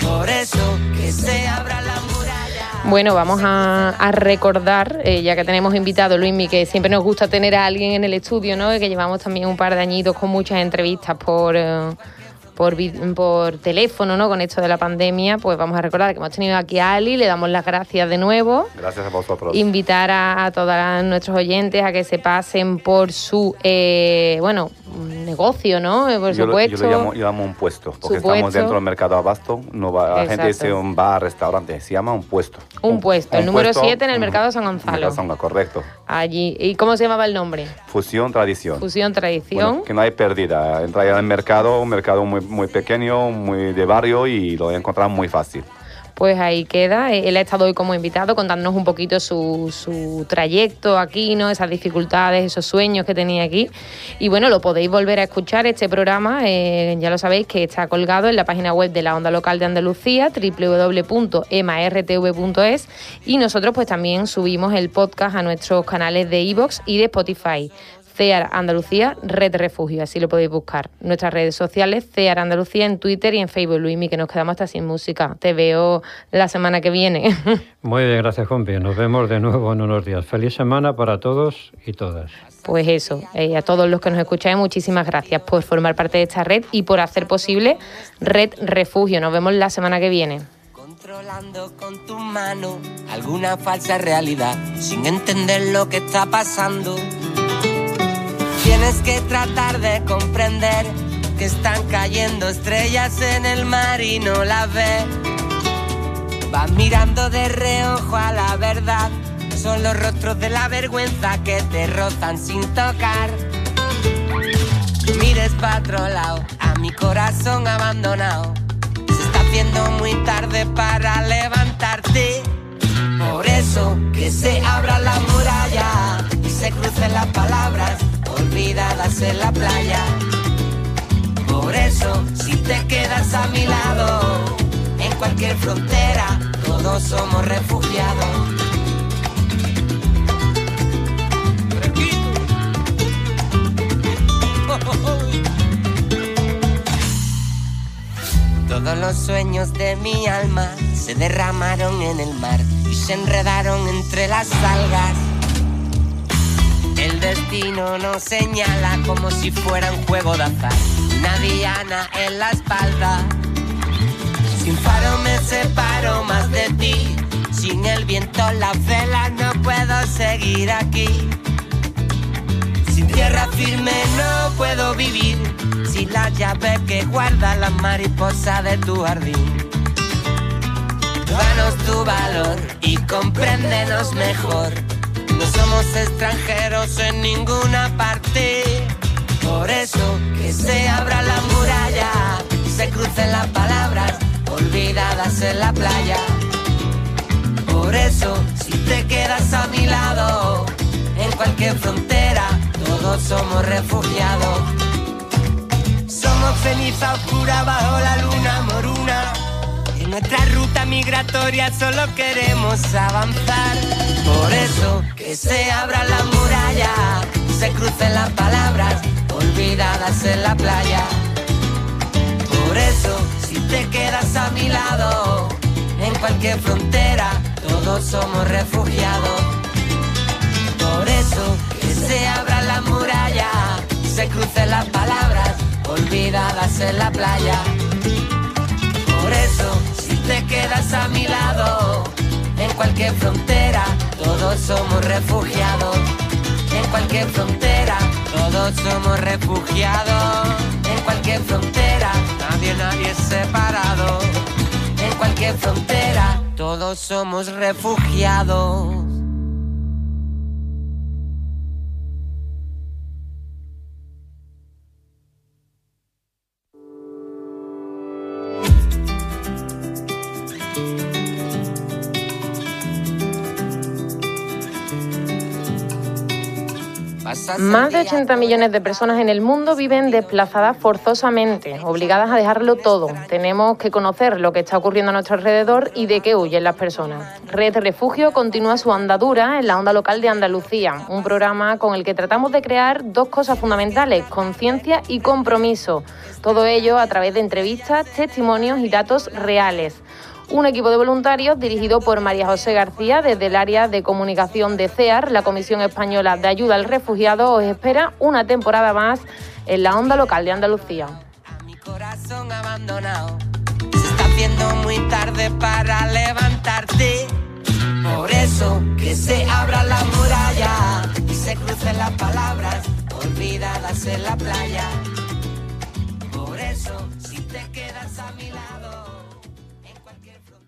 por 0.00 0.28
eso 0.28 0.78
que 0.96 1.12
se 1.12 1.46
abra 1.46 1.80
la 1.82 2.00
muralla. 2.00 2.66
Bueno, 2.84 3.14
vamos 3.14 3.40
a, 3.42 3.90
a 3.90 4.12
recordar, 4.12 5.00
eh, 5.04 5.22
ya 5.22 5.36
que 5.36 5.44
tenemos 5.44 5.74
invitado 5.74 6.16
Luismi, 6.16 6.48
que 6.48 6.66
siempre 6.66 6.90
nos 6.90 7.02
gusta 7.02 7.28
tener 7.28 7.54
a 7.54 7.66
alguien 7.66 7.92
en 7.92 8.04
el 8.04 8.14
estudio, 8.14 8.56
¿no? 8.56 8.74
Y 8.74 8.78
que 8.78 8.88
llevamos 8.88 9.20
también 9.22 9.46
un 9.46 9.56
par 9.56 9.74
de 9.74 9.80
añitos 9.80 10.16
con 10.16 10.30
muchas 10.30 10.58
entrevistas 10.58 11.16
por, 11.16 11.56
eh, 11.56 11.90
por, 12.58 12.74
por 13.14 13.56
teléfono, 13.58 14.16
¿no? 14.16 14.28
Con 14.28 14.40
esto 14.40 14.60
de 14.60 14.66
la 14.66 14.76
pandemia, 14.78 15.38
pues 15.38 15.56
vamos 15.56 15.78
a 15.78 15.80
recordar 15.80 16.10
que 16.12 16.16
hemos 16.18 16.30
tenido 16.30 16.56
aquí 16.56 16.80
a 16.80 16.94
Ali, 16.94 17.16
le 17.16 17.26
damos 17.26 17.48
las 17.50 17.64
gracias 17.64 18.08
de 18.10 18.18
nuevo. 18.18 18.66
Gracias 18.76 19.06
a 19.06 19.10
vosotros. 19.10 19.54
Invitar 19.56 20.10
a, 20.10 20.46
a 20.46 20.50
todos 20.50 20.74
nuestros 21.04 21.36
oyentes 21.36 21.84
a 21.84 21.92
que 21.92 22.02
se 22.02 22.18
pasen 22.18 22.80
por 22.80 23.12
su, 23.12 23.54
eh, 23.62 24.38
bueno, 24.40 24.72
negocio, 25.24 25.78
¿no? 25.78 26.08
Eh, 26.08 26.18
Por 26.18 26.32
yo, 26.32 26.46
lo- 26.46 26.52
supuesto. 26.52 26.76
yo 26.76 26.82
lo 26.84 26.90
llamo, 26.98 27.14
yo 27.14 27.24
llamo 27.26 27.44
un 27.44 27.54
puesto, 27.54 27.92
porque 27.92 28.16
Supuesto. 28.16 28.32
estamos 28.34 28.52
dentro 28.54 28.74
del 28.74 28.82
mercado 28.82 29.16
abasto. 29.16 29.60
No 29.72 29.92
va, 29.92 30.24
la 30.24 30.26
gente 30.26 30.46
dice 30.48 30.72
un 30.72 30.96
bar, 30.96 31.22
restaurante, 31.22 31.80
se 31.80 31.94
llama 31.94 32.12
un 32.12 32.24
puesto. 32.24 32.58
Un 32.82 32.98
puesto, 33.00 33.36
el 33.38 33.46
número 33.46 33.68
puesto, 33.68 33.82
siete 33.84 34.04
en 34.04 34.10
el 34.10 34.18
mercado 34.20 34.50
San 34.50 34.64
en 34.64 34.70
el 34.70 34.74
Gonzalo. 34.78 35.10
San 35.12 35.28
Gonzalo, 35.28 35.38
correcto. 35.38 35.82
Allí. 36.08 36.56
¿Y 36.58 36.74
cómo 36.74 36.96
se 36.96 37.04
llamaba 37.04 37.24
el 37.26 37.34
nombre? 37.34 37.68
Fusión, 37.86 38.32
tradición. 38.32 38.80
Fusión 38.80 39.12
Tradición. 39.12 39.64
Bueno, 39.70 39.84
que 39.84 39.94
no 39.94 40.00
hay 40.00 40.10
pérdida. 40.10 40.82
Entrar 40.82 41.06
en 41.06 41.16
el 41.16 41.22
mercado, 41.22 41.80
un 41.80 41.88
mercado 41.88 42.24
muy, 42.24 42.40
muy 42.48 42.66
pequeño, 42.66 43.30
muy 43.30 43.72
de 43.72 43.84
barrio 43.84 44.26
y 44.26 44.56
lo 44.56 44.66
voy 44.66 44.74
a 44.74 44.78
encontrar 44.78 45.08
muy 45.08 45.28
fácil. 45.28 45.62
Pues 46.18 46.38
ahí 46.40 46.64
queda. 46.64 47.12
Eh, 47.12 47.28
Él 47.28 47.36
ha 47.36 47.40
estado 47.40 47.66
hoy 47.66 47.74
como 47.74 47.94
invitado 47.94 48.34
contándonos 48.34 48.74
un 48.74 48.82
poquito 48.82 49.20
su, 49.20 49.72
su 49.72 50.26
trayecto 50.28 50.98
aquí, 50.98 51.36
¿no? 51.36 51.48
Esas 51.48 51.70
dificultades, 51.70 52.44
esos 52.44 52.66
sueños 52.66 53.06
que 53.06 53.14
tenía 53.14 53.44
aquí. 53.44 53.70
Y 54.18 54.26
bueno, 54.26 54.48
lo 54.48 54.60
podéis 54.60 54.90
volver 54.90 55.20
a 55.20 55.22
escuchar 55.22 55.68
este 55.68 55.88
programa, 55.88 56.40
eh, 56.42 56.96
ya 56.98 57.08
lo 57.08 57.18
sabéis 57.18 57.46
que 57.46 57.62
está 57.62 57.86
colgado 57.86 58.28
en 58.28 58.34
la 58.34 58.44
página 58.44 58.72
web 58.72 58.90
de 58.90 59.02
la 59.02 59.14
Onda 59.14 59.30
Local 59.30 59.60
de 59.60 59.66
Andalucía, 59.66 60.32
www.emartv.es 60.34 62.88
y 63.24 63.36
nosotros 63.36 63.72
pues 63.72 63.86
también 63.86 64.26
subimos 64.26 64.74
el 64.74 64.90
podcast 64.90 65.36
a 65.36 65.44
nuestros 65.44 65.86
canales 65.86 66.28
de 66.30 66.42
iVoox 66.42 66.80
y 66.84 66.98
de 66.98 67.04
Spotify. 67.04 67.70
CEAR 68.18 68.48
Andalucía, 68.50 69.16
Red 69.22 69.54
Refugio, 69.54 70.02
así 70.02 70.18
lo 70.18 70.28
podéis 70.28 70.50
buscar. 70.50 70.90
Nuestras 71.00 71.32
redes 71.32 71.54
sociales, 71.54 72.04
CEAR 72.12 72.40
Andalucía 72.40 72.84
en 72.84 72.98
Twitter 72.98 73.32
y 73.32 73.38
en 73.38 73.46
Facebook. 73.46 73.78
Luismi, 73.78 74.08
que 74.08 74.16
nos 74.16 74.26
quedamos 74.26 74.54
hasta 74.54 74.66
sin 74.66 74.84
música. 74.84 75.36
Te 75.38 75.52
veo 75.52 76.02
la 76.32 76.48
semana 76.48 76.80
que 76.80 76.90
viene. 76.90 77.32
Muy 77.82 78.04
bien, 78.04 78.18
gracias, 78.18 78.48
compi. 78.48 78.72
Nos 78.80 78.96
vemos 78.96 79.28
de 79.28 79.38
nuevo 79.38 79.72
en 79.72 79.82
unos 79.82 80.04
días. 80.04 80.26
Feliz 80.26 80.52
semana 80.52 80.96
para 80.96 81.20
todos 81.20 81.70
y 81.86 81.92
todas. 81.92 82.32
Pues 82.64 82.88
eso, 82.88 83.22
eh, 83.34 83.56
a 83.56 83.62
todos 83.62 83.88
los 83.88 84.00
que 84.00 84.10
nos 84.10 84.18
escucháis, 84.18 84.56
muchísimas 84.56 85.06
gracias 85.06 85.40
por 85.42 85.62
formar 85.62 85.94
parte 85.94 86.18
de 86.18 86.24
esta 86.24 86.42
red 86.42 86.64
y 86.72 86.82
por 86.82 86.98
hacer 86.98 87.28
posible 87.28 87.78
Red 88.18 88.54
Refugio. 88.60 89.20
Nos 89.20 89.32
vemos 89.32 89.54
la 89.54 89.70
semana 89.70 90.00
que 90.00 90.08
viene. 90.08 90.40
Controlando 90.72 91.72
con 91.76 92.04
tu 92.04 92.18
mano 92.18 92.80
alguna 93.12 93.56
falsa 93.56 93.96
realidad 93.96 94.56
sin 94.74 95.06
entender 95.06 95.72
lo 95.72 95.88
que 95.88 95.98
está 95.98 96.26
pasando. 96.26 96.96
Tienes 98.68 98.96
que 98.96 99.22
tratar 99.22 99.80
de 99.80 100.04
comprender 100.04 100.84
que 101.38 101.46
están 101.46 101.82
cayendo 101.84 102.50
estrellas 102.50 103.18
en 103.22 103.46
el 103.46 103.64
mar 103.64 104.02
y 104.02 104.18
no 104.18 104.44
las 104.44 104.70
ves. 104.74 105.06
Vas 106.52 106.70
mirando 106.72 107.30
de 107.30 107.48
reojo 107.48 108.14
a 108.14 108.30
la 108.30 108.56
verdad. 108.56 109.10
Son 109.56 109.82
los 109.82 109.98
rostros 109.98 110.38
de 110.38 110.50
la 110.50 110.68
vergüenza 110.68 111.42
que 111.44 111.62
te 111.72 111.86
rozan 111.86 112.36
sin 112.36 112.60
tocar. 112.74 113.30
Mires 115.18 115.52
para 115.52 115.78
otro 115.78 116.06
lado, 116.06 116.44
a 116.58 116.74
mi 116.74 116.92
corazón 116.92 117.66
abandonado. 117.66 118.52
Se 119.08 119.22
está 119.22 119.40
haciendo 119.40 119.92
muy 119.92 120.12
tarde 120.24 120.66
para 120.66 121.22
levantarte. 121.22 122.42
Por 123.18 123.46
eso 123.46 123.96
que 124.12 124.30
se 124.30 124.60
abra 124.60 124.98
la 124.98 125.18
muralla 125.20 126.28
y 126.44 126.50
se 126.50 126.70
crucen 126.70 127.14
las 127.14 127.26
palabras 127.28 128.07
en 128.60 129.38
la 129.38 129.52
playa. 129.52 130.04
Por 131.46 131.72
eso, 131.74 132.24
si 132.34 132.56
te 132.56 132.86
quedas 132.88 133.32
a 133.32 133.46
mi 133.48 133.64
lado, 133.64 134.44
en 134.98 135.12
cualquier 135.16 135.56
frontera, 135.56 136.40
todos 136.66 137.04
somos 137.04 137.46
refugiados. 137.46 138.26
Todos 148.68 148.98
los 148.98 149.16
sueños 149.16 149.72
de 149.72 149.94
mi 149.96 150.26
alma 150.26 150.68
se 150.94 151.14
derramaron 151.14 152.02
en 152.02 152.18
el 152.18 152.34
mar 152.34 152.60
y 152.90 152.94
se 152.94 153.12
enredaron 153.12 153.86
entre 153.88 154.26
las 154.26 154.52
algas. 154.52 155.27
El 156.98 157.20
destino 157.20 157.96
nos 157.98 158.24
señala 158.24 158.98
como 159.06 159.30
si 159.30 159.52
fuera 159.52 159.92
un 159.92 160.04
juego 160.06 160.36
de 160.36 160.42
azar, 160.42 160.72
una 161.16 161.38
diana 161.38 162.10
en 162.26 162.38
la 162.40 162.50
espalda. 162.50 163.20
Sin 164.62 164.76
faro 164.76 165.16
me 165.18 165.38
separo 165.38 166.24
más 166.24 166.50
de 166.50 166.68
ti, 166.70 167.16
sin 167.52 167.86
el 167.86 168.04
viento 168.04 168.42
las 168.54 168.84
velas 168.84 169.30
no 169.32 169.52
puedo 169.62 170.06
seguir 170.08 170.72
aquí. 170.72 171.08
Sin 172.92 173.06
tierra 173.06 173.46
firme 173.52 173.92
no 174.16 174.52
puedo 174.56 174.94
vivir, 174.96 175.38
sin 175.88 176.12
la 176.12 176.30
llave 176.30 176.80
que 176.88 177.04
guarda 177.04 177.54
la 177.56 177.70
mariposa 177.70 178.60
de 178.62 178.76
tu 178.78 179.04
jardín. 179.04 179.68
Danos 181.30 181.76
tu 181.86 182.04
valor 182.04 182.58
y 182.80 182.96
compréndenos 182.96 184.12
mejor. 184.14 184.72
No 185.38 185.46
somos 185.46 185.86
extranjeros 185.94 186.98
en 186.98 187.20
ninguna 187.22 187.96
parte. 187.96 188.64
Por 189.42 189.70
eso 189.70 190.18
que 190.36 190.52
se 190.52 190.88
abra 190.88 191.22
la 191.22 191.40
muralla, 191.52 192.10
se 192.76 192.90
crucen 192.90 193.30
las 193.30 193.46
palabras 193.48 194.14
olvidadas 194.50 195.40
en 195.42 195.60
la 195.60 195.72
playa. 195.72 196.18
Por 197.70 197.94
eso, 197.94 198.36
si 198.64 198.72
te 198.78 199.06
quedas 199.06 199.52
a 199.52 199.68
mi 199.68 199.86
lado, 199.86 200.66
en 201.16 201.30
cualquier 201.32 201.78
frontera, 201.78 202.48
todos 202.84 203.22
somos 203.22 203.64
refugiados. 203.64 204.58
Somos 206.08 206.58
ceniza 206.62 207.14
oscura 207.14 207.62
bajo 207.62 208.00
la 208.00 208.16
luna 208.16 208.62
moruna. 208.62 209.47
Nuestra 210.08 210.42
ruta 210.54 210.86
migratoria 210.86 211.70
solo 211.70 212.02
queremos 212.14 212.94
avanzar. 212.94 213.76
Por 214.24 214.52
eso, 214.54 215.02
que 215.14 215.36
se 215.36 215.70
abra 215.70 216.02
la 216.04 216.24
muralla, 216.24 217.20
se 217.58 217.70
crucen 217.72 218.14
las 218.14 218.30
palabras 218.30 219.02
olvidadas 219.34 220.24
en 220.24 220.42
la 220.42 220.54
playa. 220.56 221.04
Por 222.48 222.78
eso, 222.78 223.20
si 223.46 223.60
te 223.68 223.86
quedas 223.90 224.34
a 224.34 224.50
mi 224.52 224.70
lado, 224.70 225.50
en 226.00 226.14
cualquier 226.20 226.58
frontera, 226.58 227.30
todos 227.68 228.02
somos 228.06 228.48
refugiados. 228.48 229.42
Por 230.78 231.06
eso, 231.06 231.56
que 231.82 231.94
se 231.94 232.26
abra 232.28 232.62
la 232.62 232.80
muralla, 232.80 233.50
se 234.14 234.26
crucen 234.28 234.70
las 234.70 234.86
palabras 234.86 235.54
olvidadas 235.86 236.80
en 236.80 236.98
la 236.98 237.10
playa. 237.10 237.62
Por 239.28 239.36
eso, 239.36 239.70
si 240.00 240.16
te 240.16 240.42
quedas 240.46 240.90
a 240.94 241.06
mi 241.08 241.28
lado, 241.28 242.02
en 242.56 242.72
cualquier 242.76 243.12
frontera, 243.12 243.84
todos 244.16 244.58
somos 244.58 245.04
refugiados. 245.04 245.98
En 246.74 246.90
cualquier 246.90 247.28
frontera, 247.28 247.98
todos 248.32 248.74
somos 248.76 249.20
refugiados. 249.20 250.48
En 250.90 251.04
cualquier 251.04 251.42
frontera, 251.42 252.10
nadie, 252.40 252.74
nadie 252.76 253.10
es 253.10 253.18
separado. 253.18 254.18
En 254.98 255.14
cualquier 255.18 255.58
frontera, 255.58 256.40
todos 256.56 256.98
somos 256.98 257.52
refugiados. 257.52 259.07
Más 277.58 277.92
de 277.92 278.00
80 278.00 278.36
millones 278.36 278.72
de 278.72 278.80
personas 278.80 279.20
en 279.20 279.28
el 279.28 279.42
mundo 279.42 279.76
viven 279.76 280.10
desplazadas 280.10 280.76
forzosamente, 280.78 281.78
obligadas 281.84 282.30
a 282.30 282.36
dejarlo 282.36 282.76
todo. 282.76 283.08
Tenemos 283.28 283.76
que 283.76 283.90
conocer 283.90 284.40
lo 284.40 284.52
que 284.52 284.60
está 284.60 284.78
ocurriendo 284.78 285.10
a 285.10 285.12
nuestro 285.12 285.36
alrededor 285.36 285.90
y 285.94 286.06
de 286.06 286.20
qué 286.20 286.36
huyen 286.36 286.64
las 286.64 286.76
personas. 286.76 287.38
Red 287.46 287.76
Refugio 287.76 288.32
continúa 288.32 288.78
su 288.78 288.92
andadura 288.92 289.58
en 289.58 289.66
la 289.66 289.78
onda 289.78 289.92
local 289.92 290.22
de 290.22 290.30
Andalucía, 290.30 291.04
un 291.08 291.22
programa 291.22 291.76
con 291.78 291.94
el 291.94 292.02
que 292.02 292.14
tratamos 292.14 292.50
de 292.50 292.62
crear 292.62 293.12
dos 293.12 293.28
cosas 293.28 293.58
fundamentales, 293.58 294.24
conciencia 294.24 295.02
y 295.06 295.20
compromiso. 295.20 296.04
Todo 296.40 296.64
ello 296.64 296.98
a 296.98 297.06
través 297.08 297.34
de 297.34 297.40
entrevistas, 297.40 298.06
testimonios 298.06 298.78
y 298.78 298.88
datos 298.88 299.30
reales. 299.34 300.02
Un 300.50 300.64
equipo 300.64 300.88
de 300.88 300.96
voluntarios 300.96 301.58
dirigido 301.60 302.00
por 302.00 302.20
María 302.20 302.46
José 302.46 302.72
García 302.72 303.20
desde 303.20 303.46
el 303.46 303.56
área 303.56 303.86
de 303.86 304.02
comunicación 304.02 304.78
de 304.78 304.88
CEAR, 304.88 305.30
la 305.30 305.42
Comisión 305.42 305.82
Española 305.82 306.38
de 306.38 306.48
Ayuda 306.48 306.74
al 306.74 306.84
Refugiado, 306.84 307.52
os 307.52 307.62
espera 307.62 308.14
una 308.18 308.46
temporada 308.46 308.94
más 308.94 309.20
en 309.66 309.82
la 309.82 309.98
onda 309.98 310.16
local 310.16 310.46
de 310.46 310.52
Andalucía. 310.52 311.06
A 311.44 311.62
mi 311.64 311.74
corazón 311.76 312.50
abandonado. 312.50 313.36
Se 313.92 313.98
está 313.98 314.24
haciendo 314.24 314.74
muy 314.76 314.98
tarde 315.10 315.50
para 315.60 316.06
levantarte. 316.06 317.26
Por 318.16 318.30
eso 318.30 318.82
que 318.96 319.14
se 319.14 319.44
abra 319.44 319.84
la 319.84 320.02
muralla 320.02 321.02
y 321.28 321.34
se 321.34 321.56
crucen 321.56 321.98
las 321.98 322.12
palabras 322.12 322.86
olvidadas 323.22 324.06
en 324.06 324.22
la 324.22 324.34
playa. 324.34 324.88
Por 326.32 326.58
eso 326.58 327.06
si 327.18 327.36
te 327.42 327.70
quedas 327.70 328.18
a. 328.18 328.37